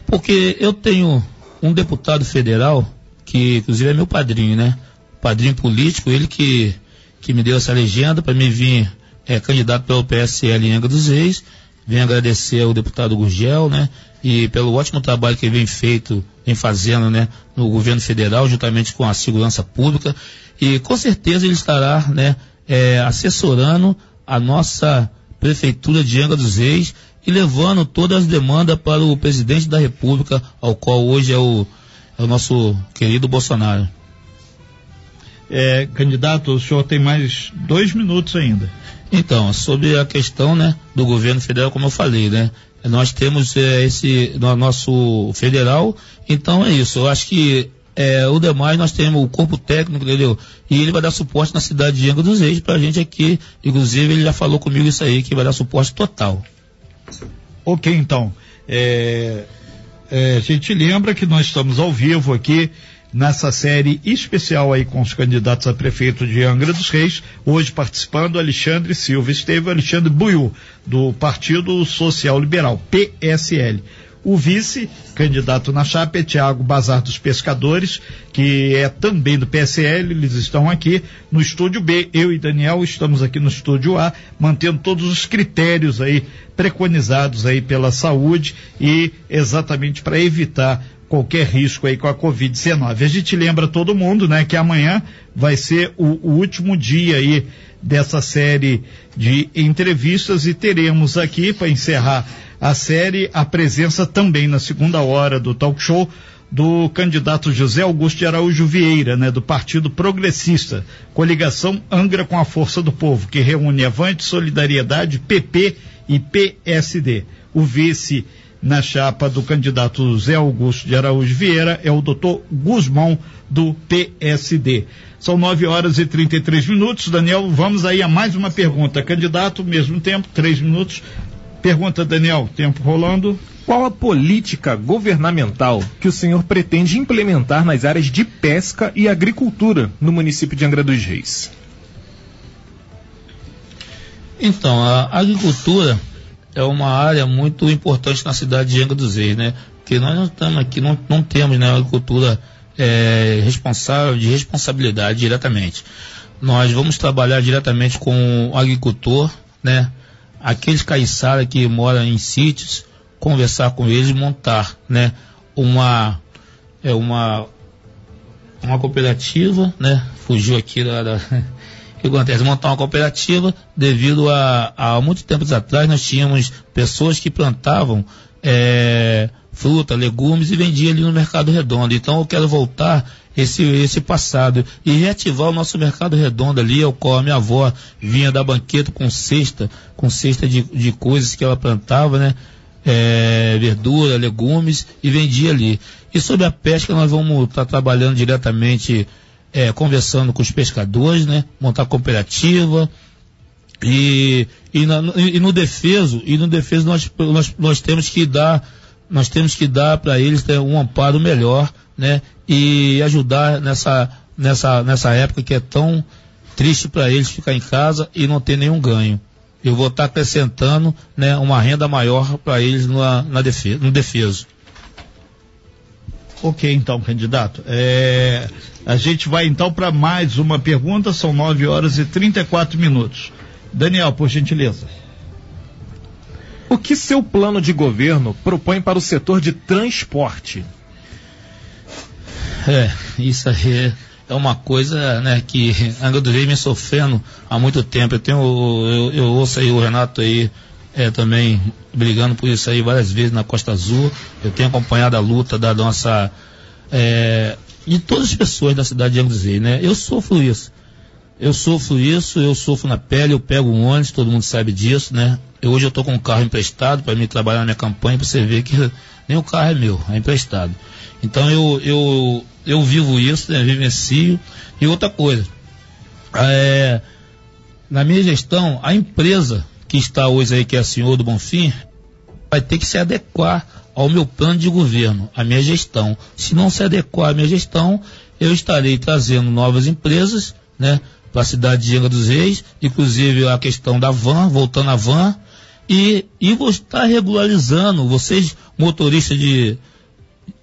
Porque 0.06 0.56
eu 0.58 0.72
tenho 0.72 1.24
um 1.62 1.72
deputado 1.72 2.24
federal, 2.24 2.88
que 3.24 3.58
inclusive 3.58 3.90
é 3.90 3.94
meu 3.94 4.06
padrinho, 4.06 4.56
né? 4.56 4.76
Padrinho 5.20 5.54
político, 5.54 6.10
ele 6.10 6.26
que, 6.26 6.74
que 7.20 7.32
me 7.32 7.42
deu 7.42 7.56
essa 7.56 7.72
legenda 7.72 8.22
para 8.22 8.34
mim 8.34 8.48
vir 8.50 8.90
é, 9.26 9.38
candidato 9.38 9.84
pelo 9.84 10.04
PSL 10.04 10.66
em 10.66 10.72
Angra 10.72 10.88
dos 10.88 11.08
Reis. 11.08 11.44
Venho 11.86 12.02
agradecer 12.02 12.62
ao 12.62 12.74
deputado 12.74 13.16
Gurgel, 13.16 13.68
né? 13.68 13.88
E 14.22 14.48
pelo 14.48 14.74
ótimo 14.74 15.00
trabalho 15.00 15.36
que 15.36 15.46
ele 15.46 15.58
vem 15.58 15.66
feito, 15.66 16.24
vem 16.44 16.54
fazendo, 16.54 17.10
né? 17.10 17.28
No 17.56 17.68
governo 17.68 18.00
federal, 18.00 18.48
juntamente 18.48 18.94
com 18.94 19.04
a 19.04 19.14
segurança 19.14 19.62
pública. 19.62 20.14
E 20.60 20.78
com 20.80 20.96
certeza 20.96 21.46
ele 21.46 21.54
estará, 21.54 22.08
né? 22.08 22.36
É, 22.66 23.00
assessorando 23.00 23.96
a 24.26 24.38
nossa 24.38 25.10
prefeitura 25.40 26.04
de 26.04 26.20
Angra 26.20 26.36
dos 26.36 26.56
Reis 26.56 26.94
e 27.28 27.30
levando 27.30 27.84
todas 27.84 28.22
as 28.22 28.26
demandas 28.26 28.78
para 28.78 29.04
o 29.04 29.14
presidente 29.14 29.68
da 29.68 29.78
República, 29.78 30.42
ao 30.62 30.74
qual 30.74 31.06
hoje 31.06 31.30
é 31.30 31.36
o, 31.36 31.66
é 32.18 32.22
o 32.22 32.26
nosso 32.26 32.74
querido 32.94 33.28
Bolsonaro. 33.28 33.86
É, 35.50 35.86
candidato, 35.92 36.54
o 36.54 36.58
senhor 36.58 36.84
tem 36.84 36.98
mais 36.98 37.52
dois 37.54 37.92
minutos 37.92 38.34
ainda. 38.34 38.70
Então, 39.12 39.52
sobre 39.52 39.98
a 39.98 40.06
questão 40.06 40.56
né, 40.56 40.74
do 40.94 41.04
governo 41.04 41.38
federal, 41.38 41.70
como 41.70 41.84
eu 41.84 41.90
falei, 41.90 42.30
né? 42.30 42.50
Nós 42.82 43.12
temos 43.12 43.54
é, 43.58 43.84
esse 43.84 44.32
no 44.40 44.56
nosso 44.56 45.30
federal, 45.34 45.94
então 46.26 46.64
é 46.64 46.70
isso. 46.70 47.00
Eu 47.00 47.08
acho 47.08 47.26
que 47.26 47.70
é, 47.94 48.26
o 48.26 48.40
demais 48.40 48.78
nós 48.78 48.92
temos 48.92 49.22
o 49.22 49.28
corpo 49.28 49.58
técnico, 49.58 50.02
entendeu? 50.02 50.38
E 50.70 50.80
ele 50.80 50.92
vai 50.92 51.02
dar 51.02 51.10
suporte 51.10 51.52
na 51.52 51.60
cidade 51.60 52.00
de 52.00 52.08
Angra 52.08 52.22
dos 52.22 52.40
Reis 52.40 52.60
para 52.60 52.76
a 52.76 52.78
gente 52.78 52.98
aqui. 52.98 53.38
Inclusive, 53.62 54.14
ele 54.14 54.22
já 54.22 54.32
falou 54.32 54.58
comigo 54.58 54.88
isso 54.88 55.04
aí, 55.04 55.22
que 55.22 55.34
vai 55.34 55.44
dar 55.44 55.52
suporte 55.52 55.92
total. 55.92 56.42
Ok, 57.64 57.94
então. 57.94 58.32
É, 58.66 59.44
é, 60.10 60.36
a 60.36 60.40
gente 60.40 60.72
lembra 60.74 61.14
que 61.14 61.26
nós 61.26 61.46
estamos 61.46 61.78
ao 61.78 61.92
vivo 61.92 62.32
aqui 62.32 62.70
nessa 63.12 63.50
série 63.50 64.00
especial 64.04 64.72
aí 64.72 64.84
com 64.84 65.00
os 65.00 65.14
candidatos 65.14 65.66
a 65.66 65.74
prefeito 65.74 66.26
de 66.26 66.42
Angra 66.42 66.72
dos 66.72 66.90
Reis, 66.90 67.22
hoje 67.44 67.72
participando 67.72 68.38
Alexandre 68.38 68.94
Silva 68.94 69.30
Esteve 69.30 69.70
Alexandre 69.70 70.10
Buiu, 70.10 70.52
do 70.86 71.12
Partido 71.14 71.84
Social 71.84 72.38
Liberal, 72.38 72.80
PSL. 72.90 73.82
O 74.24 74.36
vice, 74.36 74.90
candidato 75.14 75.72
na 75.72 75.84
chapa, 75.84 76.18
é 76.18 76.22
Tiago 76.22 76.62
Bazar 76.62 77.00
dos 77.00 77.18
Pescadores, 77.18 78.00
que 78.32 78.74
é 78.74 78.88
também 78.88 79.38
do 79.38 79.46
PSL, 79.46 80.12
eles 80.12 80.32
estão 80.32 80.68
aqui 80.68 81.02
no 81.30 81.40
estúdio 81.40 81.80
B. 81.80 82.08
Eu 82.12 82.32
e 82.32 82.38
Daniel 82.38 82.82
estamos 82.82 83.22
aqui 83.22 83.38
no 83.38 83.48
estúdio 83.48 83.96
A, 83.96 84.12
mantendo 84.38 84.80
todos 84.80 85.04
os 85.04 85.24
critérios 85.24 86.00
aí 86.00 86.24
preconizados 86.56 87.46
aí 87.46 87.60
pela 87.60 87.92
saúde 87.92 88.54
e 88.80 89.12
exatamente 89.30 90.02
para 90.02 90.18
evitar 90.18 90.84
qualquer 91.08 91.46
risco 91.46 91.86
aí 91.86 91.96
com 91.96 92.08
a 92.08 92.14
Covid-19. 92.14 93.02
A 93.02 93.08
gente 93.08 93.34
lembra 93.34 93.66
todo 93.66 93.94
mundo, 93.94 94.28
né, 94.28 94.44
que 94.44 94.56
amanhã 94.56 95.02
vai 95.34 95.56
ser 95.56 95.92
o, 95.96 96.18
o 96.22 96.32
último 96.32 96.76
dia 96.76 97.16
aí 97.16 97.46
dessa 97.80 98.20
série 98.20 98.82
de 99.16 99.48
entrevistas 99.54 100.46
e 100.46 100.52
teremos 100.52 101.16
aqui 101.16 101.52
para 101.52 101.68
encerrar 101.68 102.26
a 102.60 102.74
série 102.74 103.30
a 103.32 103.44
presença 103.44 104.06
também 104.06 104.48
na 104.48 104.58
segunda 104.58 105.00
hora 105.00 105.38
do 105.38 105.54
talk 105.54 105.80
show 105.80 106.08
do 106.50 106.88
candidato 106.90 107.52
José 107.52 107.82
Augusto 107.82 108.18
de 108.18 108.26
Araújo 108.26 108.66
Vieira, 108.66 109.16
né, 109.16 109.30
do 109.30 109.42
Partido 109.42 109.90
Progressista, 109.90 110.84
coligação 111.12 111.80
Angra 111.90 112.24
com 112.24 112.38
a 112.38 112.44
Força 112.44 112.80
do 112.80 112.90
Povo, 112.90 113.28
que 113.28 113.40
reúne 113.40 113.84
Avante, 113.84 114.24
Solidariedade, 114.24 115.18
PP 115.18 115.76
e 116.08 116.18
PSD. 116.18 117.24
O 117.52 117.62
vice 117.62 118.24
na 118.62 118.82
chapa 118.82 119.28
do 119.28 119.42
candidato 119.42 120.02
José 120.12 120.34
Augusto 120.34 120.88
de 120.88 120.96
Araújo 120.96 121.34
Vieira 121.34 121.80
é 121.84 121.92
o 121.92 122.00
doutor 122.00 122.42
Guzmão 122.50 123.18
do 123.48 123.74
PSD. 123.88 124.84
São 125.20 125.36
nove 125.36 125.66
horas 125.66 125.98
e 125.98 126.06
33 126.06 126.66
minutos. 126.66 127.08
Daniel, 127.08 127.50
vamos 127.50 127.84
aí 127.84 128.02
a 128.02 128.08
mais 128.08 128.34
uma 128.34 128.50
pergunta. 128.50 129.02
Candidato, 129.02 129.64
mesmo 129.64 130.00
tempo, 130.00 130.28
três 130.32 130.60
minutos. 130.60 131.02
Pergunta, 131.68 132.02
Daniel, 132.02 132.48
tempo 132.56 132.82
rolando. 132.82 133.38
Qual 133.66 133.84
a 133.84 133.90
política 133.90 134.74
governamental 134.74 135.84
que 136.00 136.08
o 136.08 136.12
senhor 136.12 136.42
pretende 136.42 136.96
implementar 136.96 137.62
nas 137.62 137.84
áreas 137.84 138.06
de 138.06 138.24
pesca 138.24 138.90
e 138.96 139.06
agricultura 139.06 139.92
no 140.00 140.10
município 140.10 140.56
de 140.56 140.64
Angra 140.64 140.82
dos 140.82 141.04
Reis? 141.04 141.50
Então, 144.40 144.82
a 144.82 145.10
agricultura 145.12 146.00
é 146.54 146.62
uma 146.62 146.88
área 146.88 147.26
muito 147.26 147.68
importante 147.68 148.24
na 148.24 148.32
cidade 148.32 148.70
de 148.70 148.82
Angra 148.82 148.94
dos 148.94 149.16
Reis, 149.16 149.36
né? 149.36 149.52
Porque 149.80 149.98
nós 149.98 150.14
não 150.14 150.24
estamos 150.24 150.56
aqui, 150.56 150.80
não, 150.80 150.98
não 151.06 151.22
temos 151.22 151.58
né, 151.58 151.70
agricultura 151.70 152.40
é, 152.78 153.42
responsável, 153.44 154.16
de 154.16 154.26
responsabilidade 154.26 155.18
diretamente. 155.18 155.84
Nós 156.40 156.72
vamos 156.72 156.96
trabalhar 156.96 157.42
diretamente 157.42 157.98
com 157.98 158.52
o 158.52 158.56
agricultor, 158.56 159.30
né? 159.62 159.92
Aqueles 160.40 160.82
caiçara 160.82 161.44
que 161.44 161.66
moram 161.66 162.04
em 162.04 162.18
sítios, 162.18 162.84
conversar 163.18 163.72
com 163.72 163.88
eles, 163.88 164.12
montar, 164.12 164.76
né? 164.88 165.12
uma 165.58 166.20
é 166.82 166.94
uma 166.94 167.46
uma 168.62 168.78
cooperativa, 168.78 169.72
né? 169.78 170.04
Fugiu 170.26 170.56
aqui 170.56 170.84
da, 170.84 171.02
da 171.02 171.16
o 171.98 172.00
que 172.00 172.06
acontece? 172.06 172.44
Montar 172.44 172.68
uma 172.68 172.76
cooperativa 172.76 173.52
devido 173.76 174.28
a, 174.30 174.72
a 174.76 175.00
muito 175.00 175.24
tempos 175.24 175.52
atrás 175.52 175.88
nós 175.88 176.02
tínhamos 176.02 176.52
pessoas 176.72 177.18
que 177.18 177.30
plantavam 177.30 178.04
é, 178.42 179.28
fruta, 179.52 179.96
legumes 179.96 180.50
e 180.50 180.56
vendia 180.56 180.92
ali 180.92 181.02
no 181.02 181.12
Mercado 181.12 181.50
Redondo. 181.50 181.94
Então 181.94 182.20
eu 182.20 182.26
quero 182.26 182.46
voltar 182.46 183.10
esse, 183.38 183.62
esse 183.62 184.00
passado 184.00 184.64
e 184.84 184.90
reativar 184.90 185.48
o 185.48 185.52
nosso 185.52 185.78
Mercado 185.78 186.16
Redondo 186.16 186.60
ali, 186.60 186.82
ao 186.82 186.92
qual 186.92 187.18
a 187.18 187.22
minha 187.22 187.36
avó 187.36 187.72
vinha 188.00 188.32
da 188.32 188.42
banqueta 188.42 188.90
com 188.90 189.08
cesta, 189.08 189.70
com 189.96 190.10
cesta 190.10 190.48
de, 190.48 190.62
de 190.62 190.90
coisas 190.90 191.36
que 191.36 191.44
ela 191.44 191.56
plantava, 191.56 192.18
né? 192.18 192.34
É, 192.84 193.56
verdura, 193.60 194.16
legumes 194.16 194.88
e 195.02 195.10
vendia 195.10 195.50
ali. 195.50 195.78
E 196.12 196.20
sobre 196.20 196.46
a 196.46 196.50
pesca 196.50 196.92
nós 196.92 197.12
vamos 197.12 197.44
estar 197.44 197.64
tá 197.64 197.70
trabalhando 197.70 198.16
diretamente, 198.16 199.06
é, 199.52 199.70
conversando 199.72 200.32
com 200.32 200.42
os 200.42 200.50
pescadores, 200.50 201.24
né? 201.24 201.44
Montar 201.60 201.86
cooperativa, 201.86 202.90
e, 203.80 204.48
e, 204.74 204.84
na, 204.84 205.00
e, 205.14 205.38
no 205.38 205.52
defeso, 205.52 206.20
e 206.24 206.36
no 206.36 206.48
defeso 206.48 206.84
nós, 206.84 207.08
nós, 207.16 207.54
nós 207.56 207.80
temos 207.80 208.08
que 208.08 208.26
dar 208.26 208.68
nós 209.10 209.28
temos 209.28 209.54
que 209.54 209.66
dar 209.66 209.96
para 209.98 210.20
eles 210.20 210.44
um 210.48 210.78
amparo 210.78 211.18
melhor, 211.18 211.72
né? 211.98 212.22
E 212.46 213.02
ajudar 213.02 213.60
nessa, 213.60 214.08
nessa, 214.36 214.84
nessa 214.84 215.12
época 215.12 215.42
que 215.42 215.52
é 215.52 215.60
tão 215.60 216.02
triste 216.54 216.88
para 216.88 217.10
eles 217.10 217.28
ficar 217.28 217.52
em 217.52 217.60
casa 217.60 218.08
e 218.14 218.26
não 218.26 218.40
ter 218.40 218.56
nenhum 218.56 218.80
ganho. 218.80 219.20
Eu 219.62 219.74
vou 219.74 219.88
estar 219.88 220.04
tá 220.04 220.06
acrescentando 220.06 220.94
né, 221.16 221.36
uma 221.36 221.60
renda 221.60 221.88
maior 221.88 222.38
para 222.38 222.60
eles 222.60 222.86
na, 222.86 223.22
na 223.22 223.42
defesa, 223.42 223.84
no 223.84 223.90
defeso. 223.90 224.46
Ok, 226.40 226.72
então, 226.72 227.00
candidato. 227.00 227.64
É, 227.66 228.48
a 228.86 228.96
gente 228.96 229.28
vai 229.28 229.46
então 229.46 229.72
para 229.72 229.90
mais 229.90 230.38
uma 230.38 230.58
pergunta, 230.58 231.12
são 231.12 231.32
9 231.32 231.66
horas 231.66 231.98
e 231.98 232.04
34 232.04 232.78
minutos. 232.78 233.32
Daniel, 233.72 234.12
por 234.12 234.28
gentileza. 234.28 234.86
O 236.68 236.78
que 236.78 236.94
seu 236.94 237.22
plano 237.22 237.60
de 237.60 237.72
governo 237.72 238.34
propõe 238.44 238.80
para 238.80 238.98
o 238.98 239.00
setor 239.00 239.40
de 239.40 239.52
transporte? 239.52 240.64
É, 242.68 242.92
isso 243.18 243.48
aí 243.48 243.94
é 244.28 244.34
uma 244.34 244.54
coisa 244.54 245.22
né, 245.22 245.42
que 245.44 245.74
Angra 246.02 246.20
do 246.20 246.30
Reis 246.30 246.46
vem 246.46 246.54
sofrendo 246.54 247.22
há 247.48 247.58
muito 247.58 247.82
tempo. 247.82 248.14
Eu, 248.14 248.18
tenho, 248.18 248.38
eu, 248.38 249.12
eu 249.14 249.24
ouço 249.24 249.58
aí 249.58 249.70
o 249.70 249.80
Renato 249.80 250.20
aí 250.20 250.50
é, 250.94 251.10
também 251.10 251.58
brigando 251.94 252.34
por 252.34 252.46
isso 252.46 252.68
aí 252.68 252.82
várias 252.82 253.10
vezes 253.10 253.32
na 253.32 253.42
Costa 253.42 253.72
Azul. 253.72 254.12
Eu 254.44 254.50
tenho 254.50 254.68
acompanhado 254.68 255.16
a 255.16 255.20
luta 255.20 255.58
da 255.58 255.72
nossa. 255.72 256.30
É, 256.92 257.56
de 257.86 257.98
todas 257.98 258.24
as 258.24 258.34
pessoas 258.34 258.74
da 258.74 258.84
cidade 258.84 259.14
de 259.14 259.20
Angra 259.20 259.32
dos 259.32 259.44
Reis, 259.44 259.62
né? 259.62 259.80
Eu 259.82 259.94
sofro 259.94 260.42
isso. 260.42 260.70
Eu 261.40 261.54
sofro 261.54 261.98
isso, 261.98 262.38
eu 262.38 262.54
sofro 262.54 262.86
na 262.86 262.98
pele, 262.98 263.32
eu 263.32 263.40
pego 263.40 263.70
um 263.70 263.84
ônibus, 263.84 264.10
todo 264.10 264.30
mundo 264.30 264.42
sabe 264.42 264.72
disso, 264.72 265.14
né? 265.14 265.38
Eu, 265.62 265.70
hoje 265.70 265.86
eu 265.86 265.88
estou 265.88 266.04
com 266.04 266.12
um 266.12 266.18
carro 266.18 266.42
emprestado 266.42 267.02
para 267.02 267.14
me 267.14 267.26
trabalhar 267.26 267.60
na 267.60 267.64
minha 267.64 267.76
campanha, 267.76 268.18
para 268.18 268.26
você 268.26 268.44
ver 268.44 268.62
que 268.62 268.90
nem 269.28 269.36
o 269.36 269.42
carro 269.42 269.70
é 269.70 269.74
meu, 269.74 270.00
é 270.08 270.16
emprestado. 270.16 270.74
Então 271.22 271.50
eu, 271.50 271.80
eu, 271.82 272.46
eu 272.66 272.82
vivo 272.82 273.18
isso, 273.18 273.52
né? 273.52 273.62
vivencio. 273.62 274.38
E 274.80 274.86
outra 274.86 275.10
coisa, 275.10 275.46
é, 276.34 277.00
na 277.90 278.04
minha 278.04 278.22
gestão, 278.22 278.80
a 278.82 278.94
empresa 278.94 279.66
que 279.86 279.96
está 279.96 280.28
hoje 280.28 280.54
aí, 280.54 280.64
que 280.64 280.76
é 280.76 280.80
a 280.80 280.84
senhor 280.84 281.16
do 281.16 281.24
Bonfim, 281.24 281.72
vai 282.50 282.60
ter 282.60 282.78
que 282.78 282.86
se 282.86 282.98
adequar 282.98 283.66
ao 283.94 284.08
meu 284.08 284.24
plano 284.24 284.56
de 284.56 284.68
governo, 284.68 285.28
à 285.34 285.42
minha 285.42 285.62
gestão. 285.62 286.16
Se 286.36 286.54
não 286.54 286.70
se 286.70 286.82
adequar 286.84 287.30
à 287.30 287.34
minha 287.34 287.48
gestão, 287.48 288.00
eu 288.38 288.52
estarei 288.52 288.96
trazendo 288.96 289.50
novas 289.50 289.86
empresas, 289.86 290.54
né? 290.78 291.00
para 291.32 291.42
a 291.42 291.44
cidade 291.44 291.86
de 291.86 291.96
Angra 291.96 292.08
dos 292.08 292.28
Reis, 292.28 292.64
inclusive 292.80 293.46
a 293.48 293.58
questão 293.58 293.98
da 293.98 294.10
van, 294.10 294.48
voltando 294.48 294.90
à 294.90 294.96
van, 294.96 295.34
e, 295.88 296.26
e 296.40 296.54
vou 296.54 296.68
estar 296.68 297.04
regularizando 297.04 298.06
vocês, 298.08 298.56
motoristas 298.78 299.38
de 299.38 299.76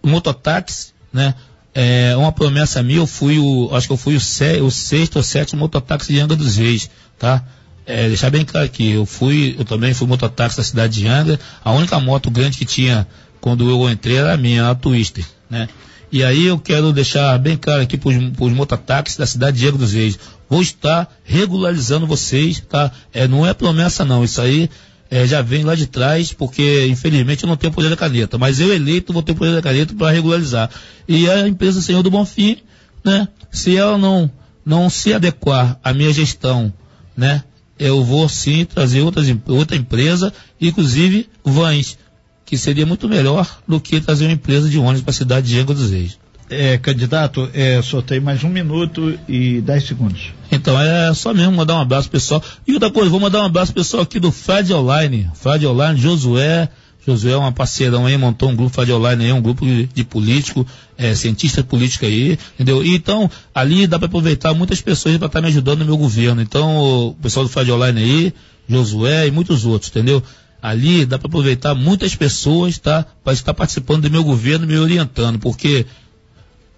mototáxi, 0.01 0.93
né? 1.11 1.35
É 1.73 2.15
uma 2.15 2.31
promessa 2.31 2.81
minha, 2.81 2.99
eu 2.99 3.07
fui 3.07 3.37
o, 3.37 3.69
acho 3.75 3.87
que 3.87 3.93
eu 3.93 3.97
fui 3.97 4.15
o, 4.15 4.21
sé, 4.21 4.61
o 4.61 4.71
sexto 4.71 5.17
ou 5.17 5.23
sétimo 5.23 5.59
mototáxi 5.59 6.13
de 6.13 6.19
Angra 6.21 6.37
dos 6.37 6.55
Reis, 6.55 6.89
tá? 7.19 7.43
É, 7.85 8.07
deixar 8.07 8.29
bem 8.29 8.45
claro 8.45 8.65
aqui, 8.65 8.91
eu 8.91 9.05
fui, 9.05 9.55
eu 9.59 9.65
também 9.65 9.93
fui 9.93 10.07
mototáxi 10.07 10.55
da 10.55 10.63
cidade 10.63 11.01
de 11.01 11.07
Angra, 11.07 11.37
a 11.63 11.73
única 11.73 11.99
moto 11.99 12.31
grande 12.31 12.57
que 12.57 12.65
tinha 12.65 13.05
quando 13.41 13.69
eu 13.69 13.89
entrei 13.89 14.15
era 14.15 14.33
a 14.33 14.37
minha, 14.37 14.69
a 14.69 14.73
Twister, 14.73 15.25
né? 15.49 15.67
E 16.11 16.23
aí 16.23 16.45
eu 16.45 16.57
quero 16.57 16.93
deixar 16.93 17.37
bem 17.37 17.57
claro 17.57 17.81
aqui 17.81 17.97
para 17.97 18.09
os 18.09 18.53
mototáxis 18.53 19.17
da 19.17 19.25
cidade 19.25 19.57
de 19.57 19.67
Angra 19.67 19.79
dos 19.79 19.91
Reis, 19.91 20.17
vou 20.49 20.61
estar 20.61 21.13
regularizando 21.25 22.07
vocês, 22.07 22.63
tá? 22.69 22.89
É, 23.13 23.27
não 23.27 23.45
é 23.45 23.53
promessa 23.53 24.05
não, 24.05 24.23
isso 24.23 24.39
aí 24.39 24.69
é, 25.09 25.25
já 25.27 25.41
vem 25.41 25.63
lá 25.63 25.75
de 25.75 25.85
trás, 25.85 26.33
porque 26.33 26.87
infelizmente 26.87 27.43
eu 27.43 27.47
não 27.47 27.55
tenho 27.55 27.73
poder 27.73 27.89
da 27.89 27.95
caneta, 27.95 28.37
mas 28.37 28.59
eu 28.59 28.73
eleito 28.73 29.13
vou 29.13 29.21
ter 29.21 29.33
poder 29.33 29.53
da 29.53 29.61
caneta 29.61 29.93
para 29.93 30.11
regularizar. 30.11 30.69
E 31.07 31.29
a 31.29 31.47
empresa 31.47 31.81
Senhor 31.81 32.01
do 32.01 32.11
Bonfim, 32.11 32.57
né? 33.03 33.27
Se 33.51 33.77
ela 33.77 33.97
não, 33.97 34.29
não 34.65 34.89
se 34.89 35.13
adequar 35.13 35.79
à 35.83 35.93
minha 35.93 36.11
gestão, 36.11 36.73
né? 37.15 37.43
Eu 37.77 38.03
vou 38.03 38.27
sim 38.27 38.65
trazer 38.65 39.01
outras, 39.01 39.27
outra 39.47 39.75
empresa, 39.75 40.33
inclusive 40.59 41.29
vans, 41.43 41.97
que 42.45 42.57
seria 42.57 42.85
muito 42.85 43.07
melhor 43.07 43.59
do 43.67 43.79
que 43.79 43.99
trazer 43.99 44.25
uma 44.25 44.33
empresa 44.33 44.69
de 44.69 44.77
ônibus 44.77 45.01
para 45.01 45.11
a 45.11 45.13
cidade 45.13 45.47
de 45.47 45.59
Angra 45.59 45.75
dos 45.75 45.91
Reis. 45.91 46.17
É, 46.49 46.77
candidato, 46.77 47.49
é, 47.53 47.81
só 47.81 48.03
tem 48.03 48.19
mais 48.19 48.43
um 48.43 48.49
minuto 48.49 49.17
e 49.27 49.61
dez 49.61 49.83
segundos. 49.83 50.31
Então, 50.51 50.79
é 50.79 51.11
só 51.13 51.33
mesmo 51.33 51.53
mandar 51.53 51.75
um 51.75 51.81
abraço 51.81 52.09
pessoal. 52.09 52.41
E 52.67 52.73
outra 52.73 52.91
coisa, 52.91 53.09
vou 53.09 53.19
mandar 53.19 53.41
um 53.41 53.45
abraço 53.45 53.73
pessoal 53.73 54.03
aqui 54.03 54.19
do 54.19 54.31
Fred 54.31 54.71
Online. 54.71 55.29
Fred 55.33 55.65
Online, 55.65 55.99
Josué. 55.99 56.69
Josué 57.05 57.31
é 57.31 57.37
uma 57.37 57.51
parceirão 57.51 58.05
aí, 58.05 58.17
montou 58.17 58.49
um 58.49 58.55
grupo 58.55 58.73
Fred 58.73 58.91
Online 58.91 59.25
aí, 59.25 59.31
um 59.31 59.41
grupo 59.41 59.65
de, 59.65 59.87
de 59.87 60.03
político, 60.03 60.65
é, 60.97 61.13
cientista 61.13 61.63
político 61.63 62.05
aí, 62.05 62.37
entendeu? 62.55 62.83
E, 62.83 62.95
então, 62.95 63.29
ali 63.53 63.85
dá 63.85 63.97
para 63.97 64.07
aproveitar 64.07 64.53
muitas 64.53 64.81
pessoas 64.81 65.17
para 65.17 65.27
estar 65.27 65.39
tá 65.39 65.41
me 65.41 65.47
ajudando 65.47 65.79
no 65.79 65.85
meu 65.85 65.97
governo. 65.97 66.41
Então, 66.41 66.77
o 67.09 67.13
pessoal 67.15 67.45
do 67.45 67.51
Fred 67.51 67.71
Online 67.71 68.01
aí, 68.01 68.33
Josué 68.67 69.27
e 69.27 69.31
muitos 69.31 69.65
outros, 69.65 69.89
entendeu? 69.89 70.21
Ali 70.61 71.05
dá 71.05 71.19
para 71.19 71.27
aproveitar 71.27 71.75
muitas 71.75 72.15
pessoas, 72.15 72.79
tá? 72.79 73.05
Para 73.23 73.33
estar 73.33 73.53
participando 73.53 74.03
do 74.03 74.11
meu 74.11 74.23
governo, 74.23 74.65
me 74.65 74.77
orientando, 74.77 75.37
porque 75.37 75.85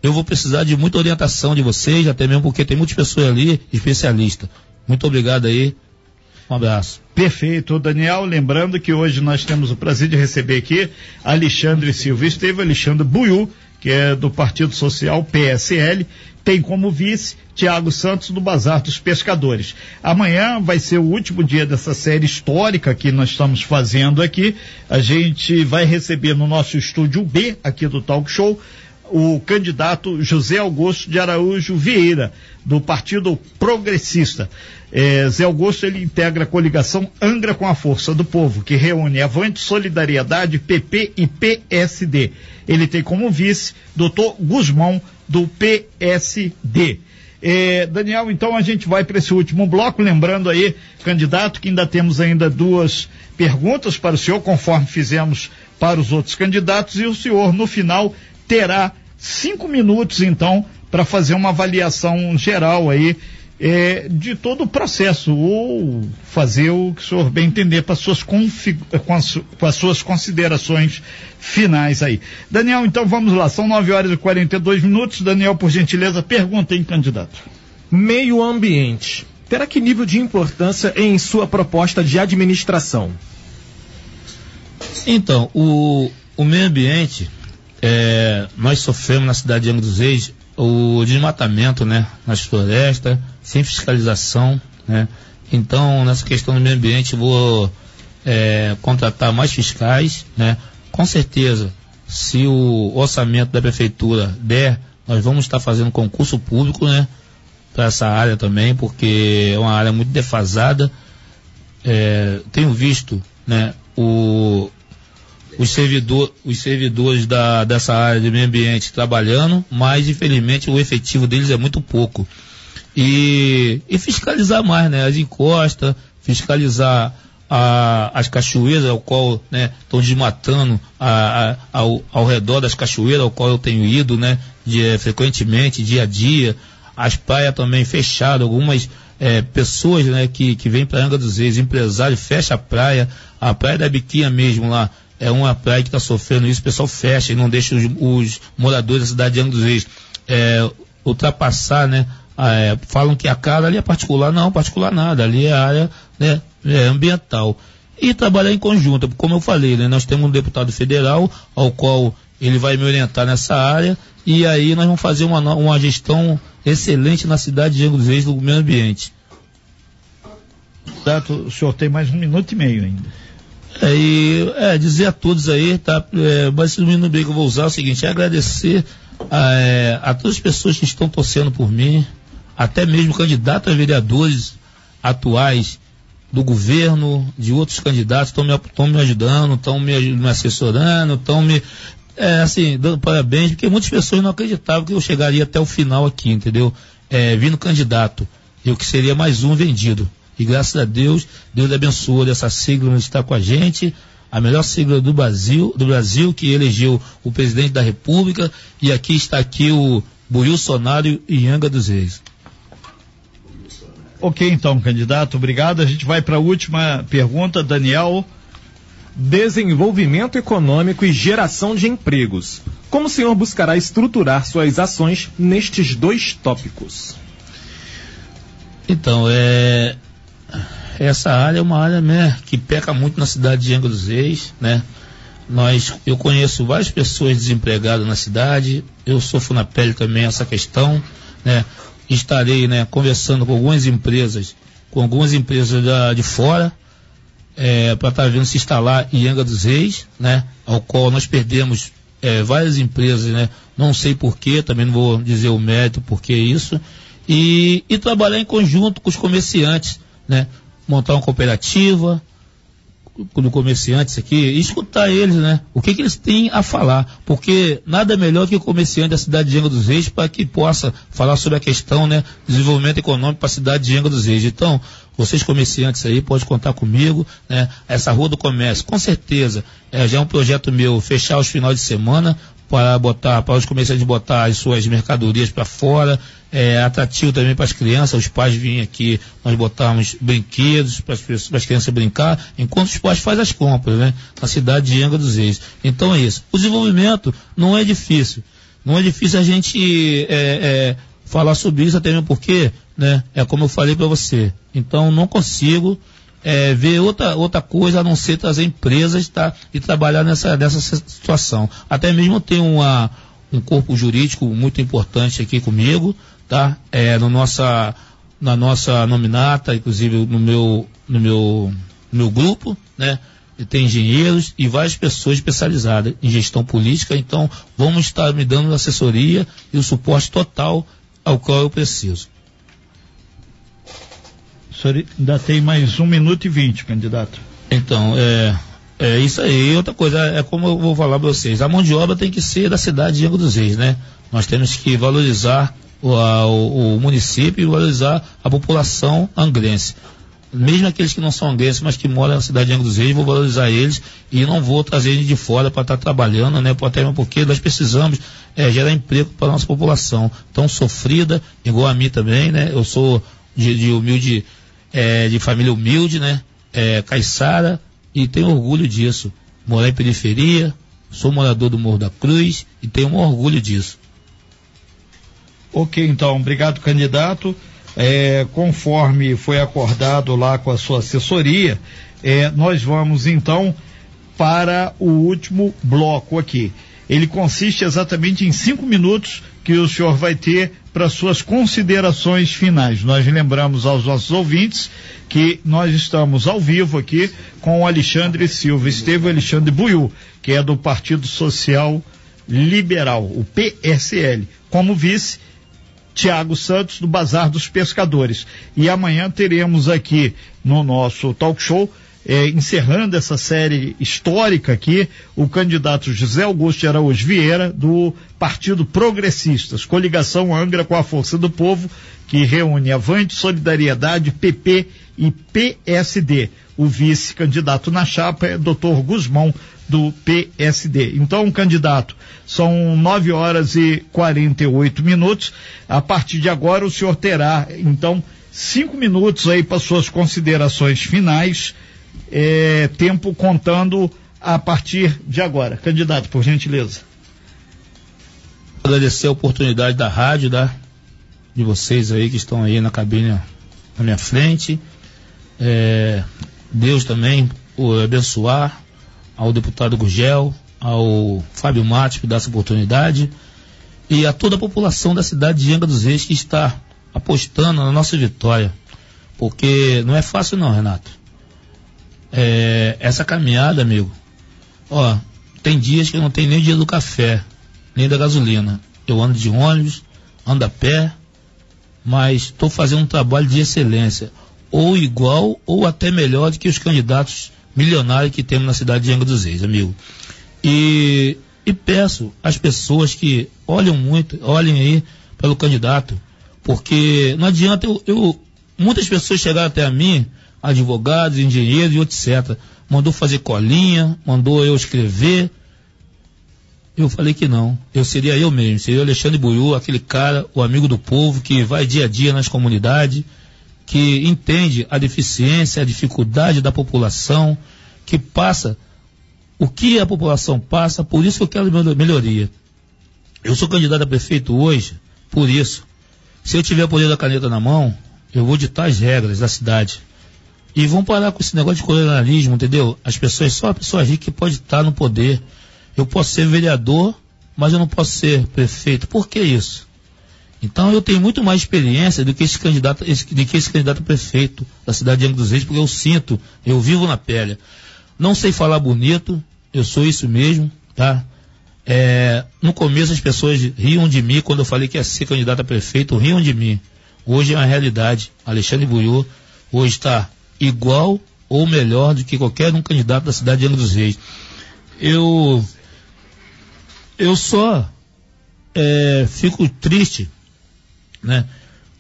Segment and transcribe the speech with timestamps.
[0.02, 3.60] eu vou precisar de muita orientação de vocês, até mesmo porque tem muitas pessoas ali
[3.72, 4.50] especialistas.
[4.88, 5.76] Muito obrigado aí.
[6.50, 7.02] Um abraço.
[7.14, 8.24] Perfeito, Daniel.
[8.24, 10.90] Lembrando que hoje nós temos o prazer de receber aqui
[11.24, 13.52] Alexandre Silva Esteve, Alexandre Buiu,
[13.82, 16.06] que é do Partido Social PSL,
[16.44, 19.76] tem como vice Tiago Santos do Bazar dos Pescadores.
[20.02, 24.56] Amanhã vai ser o último dia dessa série histórica que nós estamos fazendo aqui.
[24.90, 28.62] A gente vai receber no nosso estúdio B, aqui do Talk Show,
[29.12, 32.32] o candidato José Augusto de Araújo Vieira,
[32.66, 34.50] do Partido Progressista.
[34.92, 39.22] É, Zé Augusto ele integra a coligação Angra com a Força do Povo, que reúne
[39.22, 42.32] Avante Solidariedade, PP e PSD.
[42.68, 47.00] Ele tem como vice doutor Guzmão, do PSD.
[47.42, 51.86] É, Daniel, então a gente vai para esse último bloco, lembrando aí, candidato, que ainda
[51.86, 57.14] temos ainda duas perguntas para o senhor, conforme fizemos para os outros candidatos, e o
[57.14, 58.16] senhor, no final,
[58.48, 63.16] terá cinco minutos, então, para fazer uma avaliação geral aí
[63.60, 68.22] é, de todo o processo, ou fazer o que o senhor bem entender para suas
[68.22, 68.48] com,
[69.14, 71.02] as, com as suas considerações
[71.40, 72.22] finais aí.
[72.50, 75.22] Daniel, então vamos lá, são 9 horas e 42 minutos.
[75.22, 77.38] Daniel, por gentileza, pergunta, hein, candidato?
[77.90, 79.26] Meio ambiente.
[79.50, 83.12] Terá que nível de importância em sua proposta de administração?
[85.06, 87.30] Então, o, o meio ambiente
[87.90, 93.64] é, nós sofremos na cidade de Angra dos Reis o desmatamento, né, nas florestas, sem
[93.64, 95.08] fiscalização, né.
[95.54, 97.72] Então, nessa questão do meio ambiente, vou
[98.26, 100.58] é, contratar mais fiscais, né.
[100.92, 101.72] Com certeza,
[102.06, 107.08] se o orçamento da prefeitura der, nós vamos estar fazendo concurso público, né,
[107.74, 110.92] para essa área também, porque é uma área muito defasada.
[111.86, 114.70] É, tenho visto, né, o,
[115.58, 121.28] os, servidor, os servidores da, dessa área de meio ambiente trabalhando, mas infelizmente o efetivo
[121.28, 122.28] deles é muito pouco.
[122.96, 125.06] E, e fiscalizar mais, né?
[125.06, 127.14] As encostas, fiscalizar
[127.50, 129.72] a, as cachoeiras ao qual estão né,
[130.02, 134.86] desmatando a, a, ao, ao redor das cachoeiras ao qual eu tenho ido né, de,
[134.86, 136.56] é, frequentemente, dia a dia.
[136.96, 141.58] As praias também fechadas, algumas é, pessoas né, que, que vêm para Angra dos Reis,
[141.58, 143.08] empresários, fecha a praia,
[143.40, 146.88] a praia da Biquinha mesmo lá, é uma praia que está sofrendo isso, o pessoal
[146.88, 149.88] fecha e não deixa os, os moradores da cidade de Angra dos Reis
[150.28, 150.70] é,
[151.04, 152.06] ultrapassar, né?
[152.38, 156.40] É, falam que a casa ali é particular, não, particular nada, ali é área né,
[156.64, 157.58] é ambiental.
[158.00, 162.14] E trabalhar em conjunto, como eu falei, né, nós temos um deputado federal ao qual
[162.40, 167.26] ele vai me orientar nessa área e aí nós vamos fazer uma, uma gestão excelente
[167.26, 169.12] na cidade de Angra dos Reis do meio ambiente.
[171.30, 173.04] O senhor tem mais um minuto e meio ainda.
[173.84, 176.04] E, é, dizer a todos aí, tá?
[176.14, 178.84] É, mas no minuto que eu vou usar é o seguinte, é agradecer
[179.30, 182.06] a, é, a todas as pessoas que estão torcendo por mim,
[182.58, 184.56] até mesmo candidatos a vereadores
[185.02, 185.80] atuais
[186.32, 191.62] do governo, de outros candidatos, estão me, me ajudando, estão me, me assessorando, estão me,
[192.16, 196.06] é, assim, dando parabéns, porque muitas pessoas não acreditavam que eu chegaria até o final
[196.06, 196.74] aqui, entendeu?
[197.10, 198.28] É, vindo candidato,
[198.66, 200.10] eu que seria mais um vendido.
[200.38, 203.94] E graças a Deus, Deus abençoou dessa sigla que está com a gente,
[204.32, 208.52] a melhor sigla do Brasil, do Brasil, que elegeu o presidente da República,
[208.82, 212.22] e aqui está aqui o Bolsonaro e Anga dos Reis.
[214.20, 215.82] Ok, então, candidato, obrigado.
[215.82, 218.26] A gente vai para a última pergunta, Daniel.
[219.16, 222.62] Desenvolvimento econômico e geração de empregos.
[222.90, 227.16] Como o senhor buscará estruturar suas ações nestes dois tópicos?
[228.88, 229.96] Então, é,
[231.00, 234.54] essa área é uma área né, que peca muito na cidade de Angra dos Reis,
[234.60, 234.82] né?
[235.50, 241.02] Nós, eu conheço várias pessoas desempregadas na cidade, eu sofro na pele também essa questão,
[241.46, 241.64] né?
[242.10, 244.56] Estarei, né, conversando com algumas empresas,
[244.92, 246.72] com algumas empresas da, de fora,
[247.56, 250.44] é, para estar tá vendo se instalar em Angra dos Reis, né?
[250.66, 253.50] Ao qual nós perdemos é, várias empresas, né?
[253.78, 256.80] Não sei porquê, também não vou dizer o mérito porque isso.
[257.28, 260.48] E, e trabalhar em conjunto com os comerciantes, né?
[260.88, 262.22] Montar uma cooperativa
[263.36, 265.62] do comerciantes aqui e escutar eles, né?
[265.74, 267.20] O que, que eles têm a falar.
[267.26, 270.94] Porque nada melhor que o comerciante da cidade de Angra dos Reis para que possa
[271.10, 272.24] falar sobre a questão, né?
[272.48, 274.44] Desenvolvimento econômico para a cidade de Angra dos Reis.
[274.44, 274.80] Então,
[275.18, 277.68] vocês comerciantes aí podem contar comigo, né?
[277.88, 281.76] Essa rua do comércio, com certeza, é, já é um projeto meu fechar os finais
[281.76, 282.38] de semana
[282.70, 286.20] para botar, para os comerciantes botar as suas mercadorias para fora,
[286.52, 291.66] é atrativo também para as crianças, os pais vêm aqui, nós botamos brinquedos para as
[291.66, 294.14] crianças brincar, enquanto os pais fazem as compras, né?
[294.42, 295.62] Na cidade de Angra dos Reis.
[295.84, 296.44] Então é isso.
[296.52, 298.44] O desenvolvimento não é difícil.
[298.84, 303.24] Não é difícil a gente é, é, falar sobre isso, até mesmo porque, né?
[303.36, 304.54] É como eu falei para você.
[304.74, 306.00] Então não consigo
[306.44, 310.80] é, ver outra, outra coisa a não ser trazer empresas tá, e trabalhar nessa, nessa
[310.80, 311.70] situação.
[311.90, 313.10] Até mesmo tem uma,
[313.52, 316.16] um corpo jurídico muito importante aqui comigo,
[316.48, 316.78] tá?
[316.92, 317.94] É, no nossa,
[318.40, 321.74] na nossa nominata, inclusive no meu, no meu,
[322.12, 323.20] no meu grupo, né?
[323.60, 328.72] E tem engenheiros e várias pessoas especializadas em gestão política, então vamos estar me dando
[328.72, 330.86] assessoria e o suporte total
[331.26, 332.28] ao qual eu preciso.
[334.80, 337.40] Senhor ainda tem mais um minuto e vinte, candidato.
[337.72, 338.56] Então, é,
[339.00, 339.76] é isso aí.
[339.76, 342.42] Outra coisa, é como eu vou falar para vocês, a mão de obra tem que
[342.42, 343.98] ser da cidade de Angra dos Reis, né?
[344.32, 349.96] Nós temos que valorizar o, a, o, o município e valorizar a população angrense.
[350.54, 353.16] Mesmo aqueles que não são angrenses, mas que moram na cidade de Angra dos Reis,
[353.16, 354.00] vou valorizar eles
[354.32, 356.76] e não vou trazer eles de fora para estar tá trabalhando, né?
[356.80, 358.20] Até mesmo porque nós precisamos
[358.56, 362.70] é, gerar emprego para a nossa população tão sofrida, igual a mim também, né?
[362.72, 363.24] Eu sou
[363.58, 364.46] de, de humilde,
[364.94, 366.42] é, de família humilde, né?
[366.74, 367.82] É, caiçara
[368.14, 369.32] e tenho orgulho disso.
[369.66, 370.74] Morar em periferia,
[371.12, 374.00] sou morador do Morro da Cruz e tenho um orgulho disso.
[375.74, 377.56] Ok, então, obrigado, candidato.
[377.96, 381.80] É, conforme foi acordado lá com a sua assessoria,
[382.24, 383.76] é, nós vamos então
[384.38, 386.72] para o último bloco aqui.
[387.10, 393.04] ele consiste exatamente em cinco minutos que o senhor vai ter para suas considerações finais.
[393.04, 394.90] Nós lembramos aos nossos ouvintes
[395.28, 400.10] que nós estamos ao vivo aqui com o Alexandre Silva, Estevam Alexandre Buiu,
[400.42, 402.02] que é do Partido Social
[402.48, 405.38] Liberal, o PSL, como vice
[406.16, 408.48] Tiago Santos do Bazar dos Pescadores.
[408.74, 411.92] E amanhã teremos aqui no nosso talk show
[412.28, 418.86] é, encerrando essa série histórica aqui, o candidato José Augusto de Araújo Vieira, do Partido
[418.86, 421.90] Progressistas, coligação Angra com a Força do Povo,
[422.28, 424.88] que reúne Avante, Solidariedade, PP
[425.18, 426.50] e PSD.
[426.76, 429.02] O vice-candidato na chapa é Dr.
[429.06, 429.54] Guzmão,
[429.88, 431.14] do PSD.
[431.16, 432.14] Então, candidato,
[432.46, 435.54] são nove horas e 48 minutos.
[435.88, 441.74] A partir de agora, o senhor terá, então, cinco minutos aí para suas considerações finais
[442.32, 445.78] é, tempo contando a partir de agora.
[445.78, 447.02] Candidato, por gentileza.
[448.84, 450.74] Agradecer a oportunidade da rádio, da,
[451.54, 453.40] de vocês aí que estão aí na cabine
[453.98, 454.80] na minha frente.
[455.60, 456.24] É,
[456.72, 458.82] Deus também o abençoar
[459.36, 463.30] ao deputado Gugel, ao Fábio Matos que dá essa oportunidade
[464.10, 466.80] e a toda a população da cidade de Angra dos Reis que está
[467.14, 468.72] apostando na nossa vitória.
[469.38, 471.17] Porque não é fácil não, Renato
[472.32, 474.12] é, essa caminhada, amigo,
[474.90, 475.18] ó,
[475.64, 477.44] tem dias que eu não tenho nem o dia do café,
[477.96, 478.80] nem da gasolina.
[479.08, 480.04] Eu ando de ônibus,
[480.46, 481.12] ando a pé,
[482.06, 484.32] mas estou fazendo um trabalho de excelência,
[484.72, 489.12] ou igual ou até melhor do que os candidatos milionários que temos na cidade de
[489.12, 489.94] Angra dos Reis, amigo.
[490.64, 495.04] E, e peço às pessoas que olhem muito, olhem aí
[495.38, 496.20] pelo candidato,
[496.64, 498.42] porque não adianta eu, eu
[498.78, 500.26] muitas pessoas chegaram até a mim
[500.68, 502.58] advogados, engenheiros e etc.
[502.90, 505.50] Mandou fazer colinha, mandou eu escrever.
[506.96, 507.78] Eu falei que não.
[507.94, 511.64] Eu seria eu mesmo, seria o Alexandre Buiú, aquele cara, o amigo do povo, que
[511.64, 513.24] vai dia a dia nas comunidades,
[513.86, 517.58] que entende a deficiência, a dificuldade da população,
[518.06, 518.78] que passa
[519.58, 522.50] o que a população passa, por isso que eu quero melhoria.
[523.44, 525.00] Eu sou candidato a prefeito hoje,
[525.32, 525.84] por isso.
[526.44, 527.96] Se eu tiver o poder da caneta na mão,
[528.34, 530.02] eu vou ditar as regras da cidade.
[530.78, 533.00] E vão parar com esse negócio de colonialismo, entendeu?
[533.04, 535.42] As pessoas, só a pessoa rica que pode estar no poder.
[535.98, 537.16] Eu posso ser vereador,
[537.58, 539.08] mas eu não posso ser prefeito.
[539.08, 539.88] Por que isso?
[540.62, 544.04] Então eu tenho muito mais experiência do que esse candidato, esse, do que esse candidato
[544.04, 547.58] prefeito da cidade de Angra dos Reis, porque eu sinto, eu vivo na pele.
[548.20, 551.26] Não sei falar bonito, eu sou isso mesmo, tá?
[551.88, 555.62] É, no começo as pessoas riam de mim quando eu falei que ia ser candidato
[555.62, 556.80] a prefeito, riam de mim.
[557.26, 558.32] Hoje é uma realidade.
[558.46, 559.26] Alexandre Buiô
[559.72, 560.30] hoje está
[560.60, 564.18] igual ou melhor do que qualquer um candidato da cidade de Angra dos Reis.
[565.00, 565.64] Eu,
[567.18, 567.90] eu só
[568.74, 570.30] é, fico triste,
[571.24, 571.46] né,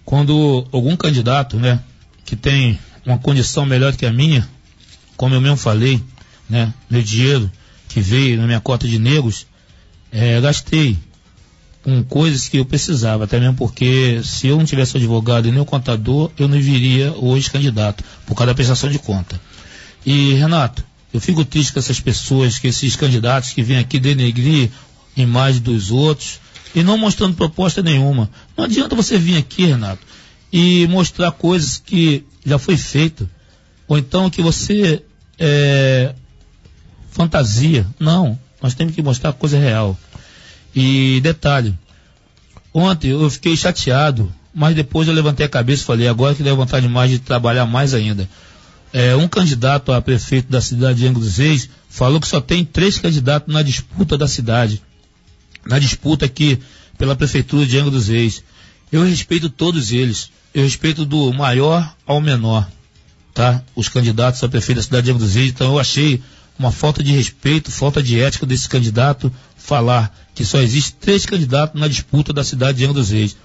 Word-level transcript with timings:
quando 0.04 0.68
algum 0.72 0.96
candidato, 0.96 1.58
né, 1.58 1.82
que 2.26 2.36
tem 2.36 2.80
uma 3.06 3.18
condição 3.18 3.66
melhor 3.66 3.96
que 3.96 4.06
a 4.06 4.12
minha, 4.12 4.48
como 5.16 5.34
eu 5.34 5.42
mesmo 5.42 5.58
falei, 5.58 6.04
né, 6.50 6.74
meu 6.90 7.02
dinheiro 7.02 7.52
que 7.88 8.02
veio 8.02 8.38
na 8.38 8.46
minha 8.46 8.60
cota 8.60 8.88
de 8.88 9.00
negros, 9.00 9.48
é, 10.12 10.40
gastei 10.42 10.98
com 11.88 12.04
coisas 12.04 12.50
que 12.50 12.58
eu 12.58 12.66
precisava, 12.66 13.24
até 13.24 13.40
mesmo 13.40 13.56
porque 13.56 14.20
se 14.22 14.48
eu 14.48 14.58
não 14.58 14.66
tivesse 14.66 14.98
advogado 14.98 15.48
e 15.48 15.52
nem 15.54 15.62
o 15.62 15.66
contador, 15.66 16.30
eu 16.38 16.46
não 16.46 16.60
viria 16.60 17.14
hoje 17.14 17.50
candidato, 17.50 18.04
por 18.26 18.36
causa 18.36 18.48
da 18.48 18.56
prestação 18.56 18.90
de 18.90 19.00
conta. 19.00 19.40
E, 20.06 20.34
Renato, 20.34 20.84
eu 21.14 21.22
fico 21.22 21.46
triste 21.46 21.72
com 21.72 21.80
essas 21.80 22.02
pessoas, 22.02 22.60
que 22.60 22.68
esses 22.68 22.98
candidatos 22.98 23.54
que 23.54 23.64
vêm 23.64 23.78
aqui 23.78 24.02
denegrir 24.02 24.70
imagem 25.16 25.62
dos 25.62 25.90
outros 25.90 26.42
e 26.76 26.84
não 26.84 26.98
mostrando 26.98 27.38
proposta 27.38 27.82
nenhuma. 27.82 28.30
Não 28.58 28.66
adianta 28.66 28.94
você 28.94 29.18
vir 29.18 29.38
aqui, 29.38 29.68
Renato, 29.68 30.02
e 30.52 30.86
mostrar 30.88 31.32
coisas 31.32 31.78
que 31.78 32.26
já 32.46 32.60
foi 32.60 32.76
feito, 32.76 33.30
ou 33.88 33.98
então 33.98 34.30
que 34.30 34.42
você 34.42 35.02
é, 35.40 36.14
fantasia. 37.12 37.88
Não, 37.98 38.38
nós 38.62 38.74
temos 38.74 38.94
que 38.94 39.02
mostrar 39.02 39.32
coisa 39.32 39.58
real. 39.58 39.98
E 40.76 41.20
detalhe, 41.22 41.74
ontem 42.74 43.12
eu 43.12 43.30
fiquei 43.30 43.56
chateado, 43.56 44.32
mas 44.54 44.76
depois 44.76 45.08
eu 45.08 45.14
levantei 45.14 45.46
a 45.46 45.50
cabeça 45.50 45.84
e 45.84 45.86
falei, 45.86 46.08
agora 46.08 46.36
que 46.36 46.44
deu 46.44 46.56
vontade 46.56 46.88
mais 46.88 47.12
de 47.12 47.20
trabalhar 47.20 47.66
mais 47.66 47.94
ainda. 47.94 48.28
É, 48.94 49.16
um 49.16 49.28
candidato 49.28 49.92
a 49.92 50.02
prefeito 50.02 50.50
da 50.50 50.62
cidade 50.62 51.00
de 51.00 51.08
Angra 51.08 51.22
dos 51.22 51.38
Reis 51.38 51.70
falou 51.90 52.20
que 52.20 52.28
só 52.28 52.40
tem 52.40 52.64
três 52.64 52.98
candidatos 52.98 53.54
na 53.54 53.62
disputa 53.62 54.18
da 54.18 54.28
cidade. 54.28 54.82
Na 55.66 55.78
disputa 55.78 56.26
aqui 56.26 56.60
pela 56.98 57.16
prefeitura 57.16 57.66
de 57.66 57.78
Angra 57.78 57.92
dos 57.92 58.08
Reis. 58.08 58.44
Eu 58.92 59.04
respeito 59.04 59.50
todos 59.50 59.92
eles. 59.92 60.32
Eu 60.54 60.64
respeito 60.64 61.06
do 61.06 61.34
maior 61.34 61.96
ao 62.06 62.22
menor. 62.22 62.68
Tá? 63.34 63.62
Os 63.76 63.90
candidatos 63.90 64.44
a 64.44 64.50
prefeito 64.50 64.78
da 64.78 64.84
cidade 64.84 65.06
de 65.06 65.12
Angra 65.12 65.26
dos 65.26 65.36
Reis. 65.36 65.50
Então 65.50 65.74
eu 65.74 65.80
achei 65.80 66.24
uma 66.58 66.72
falta 66.72 67.04
de 67.04 67.12
respeito, 67.12 67.72
falta 67.72 68.02
de 68.02 68.20
ética 68.20 68.46
desse 68.46 68.68
candidato 68.68 69.32
falar 69.68 70.16
que 70.34 70.46
só 70.46 70.60
existe 70.60 70.94
três 70.94 71.26
candidatos 71.26 71.80
na 71.80 71.88
disputa 71.88 72.32
da 72.32 72.44
cidade 72.44 72.78
de 72.78 72.86
Angra 72.86 73.02
dos 73.02 73.10
Reis. 73.10 73.36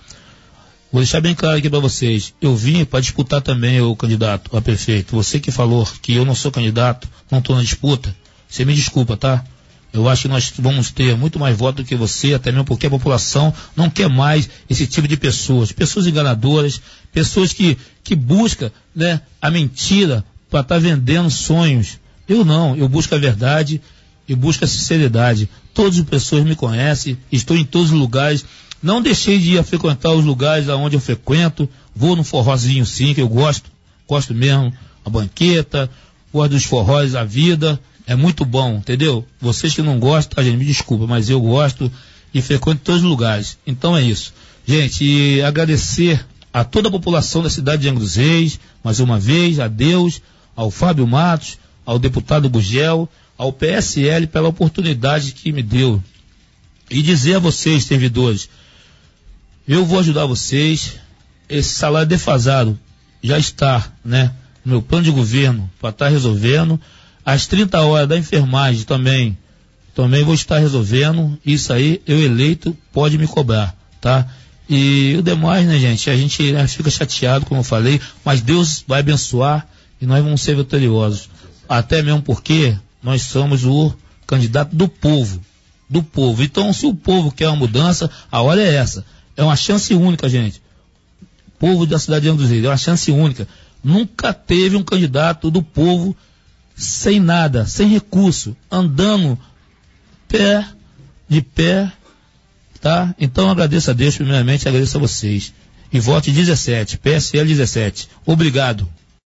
Vou 0.92 1.00
deixar 1.00 1.20
bem 1.20 1.34
claro 1.34 1.58
aqui 1.58 1.68
para 1.68 1.80
vocês. 1.80 2.32
Eu 2.40 2.54
vim 2.54 2.84
para 2.84 3.00
disputar 3.00 3.40
também 3.40 3.80
o 3.80 3.96
candidato 3.96 4.56
a 4.56 4.60
prefeito. 4.60 5.16
Você 5.16 5.40
que 5.40 5.50
falou 5.50 5.88
que 6.00 6.14
eu 6.14 6.24
não 6.24 6.34
sou 6.34 6.52
candidato, 6.52 7.08
não 7.30 7.40
estou 7.40 7.56
na 7.56 7.62
disputa, 7.62 8.14
você 8.48 8.64
me 8.64 8.74
desculpa, 8.74 9.16
tá? 9.16 9.44
Eu 9.92 10.08
acho 10.08 10.22
que 10.22 10.28
nós 10.28 10.52
vamos 10.58 10.90
ter 10.90 11.16
muito 11.16 11.38
mais 11.38 11.56
votos 11.56 11.84
do 11.84 11.88
que 11.88 11.96
você, 11.96 12.34
até 12.34 12.52
mesmo 12.52 12.64
porque 12.64 12.86
a 12.86 12.90
população 12.90 13.52
não 13.76 13.90
quer 13.90 14.08
mais 14.08 14.48
esse 14.70 14.86
tipo 14.86 15.08
de 15.08 15.16
pessoas. 15.16 15.72
Pessoas 15.72 16.06
enganadoras, 16.06 16.80
pessoas 17.12 17.52
que, 17.52 17.76
que 18.04 18.14
buscam 18.14 18.70
né, 18.94 19.20
a 19.40 19.50
mentira 19.50 20.24
para 20.48 20.60
estar 20.60 20.76
tá 20.76 20.78
vendendo 20.78 21.30
sonhos. 21.30 21.98
Eu 22.28 22.44
não, 22.44 22.76
eu 22.76 22.88
busco 22.88 23.14
a 23.14 23.18
verdade 23.18 23.82
e 24.28 24.34
busco 24.34 24.64
a 24.64 24.68
sinceridade. 24.68 25.48
Todas 25.74 25.98
as 25.98 26.04
pessoas 26.04 26.44
me 26.44 26.54
conhecem, 26.54 27.16
estou 27.30 27.56
em 27.56 27.64
todos 27.64 27.92
os 27.92 27.98
lugares. 27.98 28.44
Não 28.82 29.00
deixei 29.00 29.38
de 29.38 29.52
ir 29.52 29.58
a 29.58 29.62
frequentar 29.62 30.12
os 30.12 30.24
lugares 30.24 30.68
aonde 30.68 30.96
eu 30.96 31.00
frequento. 31.00 31.68
Vou 31.94 32.16
no 32.16 32.24
forrozinho 32.24 32.84
sim, 32.84 33.14
que 33.14 33.20
eu 33.20 33.28
gosto, 33.28 33.70
gosto 34.08 34.34
mesmo. 34.34 34.72
A 35.04 35.10
banqueta, 35.10 35.90
gosto 36.32 36.52
dos 36.52 36.64
forróis, 36.64 37.14
a 37.14 37.24
vida. 37.24 37.80
É 38.06 38.14
muito 38.14 38.44
bom, 38.44 38.76
entendeu? 38.76 39.24
Vocês 39.40 39.74
que 39.74 39.82
não 39.82 39.98
gostam, 39.98 40.36
tá, 40.36 40.42
gente, 40.42 40.56
me 40.56 40.64
desculpa, 40.64 41.06
mas 41.06 41.30
eu 41.30 41.40
gosto 41.40 41.90
e 42.34 42.40
frequento 42.42 42.82
todos 42.84 43.02
os 43.02 43.08
lugares. 43.08 43.58
Então 43.66 43.96
é 43.96 44.02
isso. 44.02 44.32
Gente, 44.66 45.40
agradecer 45.42 46.24
a 46.52 46.64
toda 46.64 46.88
a 46.88 46.92
população 46.92 47.42
da 47.42 47.50
cidade 47.50 47.82
de 47.82 47.88
Angra 47.88 48.00
dos 48.00 48.16
Reis, 48.16 48.60
mais 48.82 49.00
uma 49.00 49.18
vez, 49.18 49.58
a 49.58 49.68
Deus, 49.68 50.20
ao 50.54 50.70
Fábio 50.70 51.06
Matos, 51.06 51.58
ao 51.84 51.98
deputado 51.98 52.48
Gugel, 52.48 53.08
ao 53.42 53.52
PSL 53.52 54.28
pela 54.28 54.48
oportunidade 54.48 55.32
que 55.32 55.50
me 55.50 55.64
deu. 55.64 56.00
E 56.88 57.02
dizer 57.02 57.34
a 57.34 57.38
vocês, 57.40 57.82
servidores, 57.82 58.48
eu 59.66 59.84
vou 59.84 59.98
ajudar 59.98 60.26
vocês, 60.26 60.94
esse 61.48 61.70
salário 61.70 62.08
defasado 62.08 62.78
já 63.20 63.36
está, 63.40 63.92
né, 64.04 64.32
no 64.64 64.72
meu 64.72 64.82
plano 64.82 65.04
de 65.04 65.10
governo 65.10 65.68
para 65.80 65.90
estar 65.90 66.04
tá 66.04 66.10
resolvendo. 66.10 66.80
As 67.26 67.48
30 67.48 67.80
horas 67.80 68.08
da 68.08 68.16
enfermagem 68.16 68.84
também, 68.84 69.36
também 69.92 70.22
vou 70.22 70.34
estar 70.34 70.60
resolvendo. 70.60 71.36
Isso 71.44 71.72
aí, 71.72 72.00
eu 72.06 72.22
eleito, 72.22 72.76
pode 72.92 73.18
me 73.18 73.26
cobrar, 73.26 73.76
tá? 74.00 74.28
E 74.70 75.16
o 75.18 75.22
demais, 75.22 75.66
né, 75.66 75.80
gente? 75.80 76.08
A 76.08 76.16
gente 76.16 76.52
né, 76.52 76.68
fica 76.68 76.90
chateado, 76.90 77.44
como 77.46 77.58
eu 77.58 77.64
falei, 77.64 78.00
mas 78.24 78.40
Deus 78.40 78.84
vai 78.86 79.00
abençoar 79.00 79.66
e 80.00 80.06
nós 80.06 80.22
vamos 80.22 80.42
ser 80.42 80.54
vitoriosos. 80.54 81.28
Até 81.68 82.02
mesmo 82.02 82.22
porque 82.22 82.76
nós 83.02 83.22
somos 83.22 83.64
o 83.64 83.92
candidato 84.26 84.74
do 84.74 84.88
povo. 84.88 85.40
Do 85.88 86.02
povo. 86.02 86.42
Então, 86.42 86.72
se 86.72 86.86
o 86.86 86.94
povo 86.94 87.30
quer 87.30 87.48
uma 87.48 87.56
mudança, 87.56 88.10
a 88.30 88.40
hora 88.40 88.62
é 88.62 88.74
essa. 88.74 89.04
É 89.36 89.42
uma 89.42 89.56
chance 89.56 89.92
única, 89.94 90.28
gente. 90.28 90.62
Povo 91.58 91.86
da 91.86 91.98
cidade 91.98 92.24
de 92.24 92.30
Angra 92.30 92.46
é 92.46 92.68
uma 92.68 92.76
chance 92.76 93.10
única. 93.10 93.46
Nunca 93.82 94.32
teve 94.32 94.76
um 94.76 94.82
candidato 94.82 95.50
do 95.50 95.62
povo 95.62 96.16
sem 96.74 97.20
nada, 97.20 97.66
sem 97.66 97.88
recurso, 97.88 98.56
andando 98.70 99.38
pé 100.28 100.66
de 101.28 101.42
pé, 101.42 101.90
tá? 102.80 103.14
Então 103.18 103.50
agradeço 103.50 103.90
a 103.90 103.94
Deus 103.94 104.16
primeiramente, 104.16 104.68
agradeço 104.68 104.96
a 104.96 105.00
vocês. 105.00 105.52
E 105.92 106.00
vote 106.00 106.30
17, 106.30 106.98
PSL 106.98 107.46
17. 107.48 108.08
Obrigado. 108.24 108.88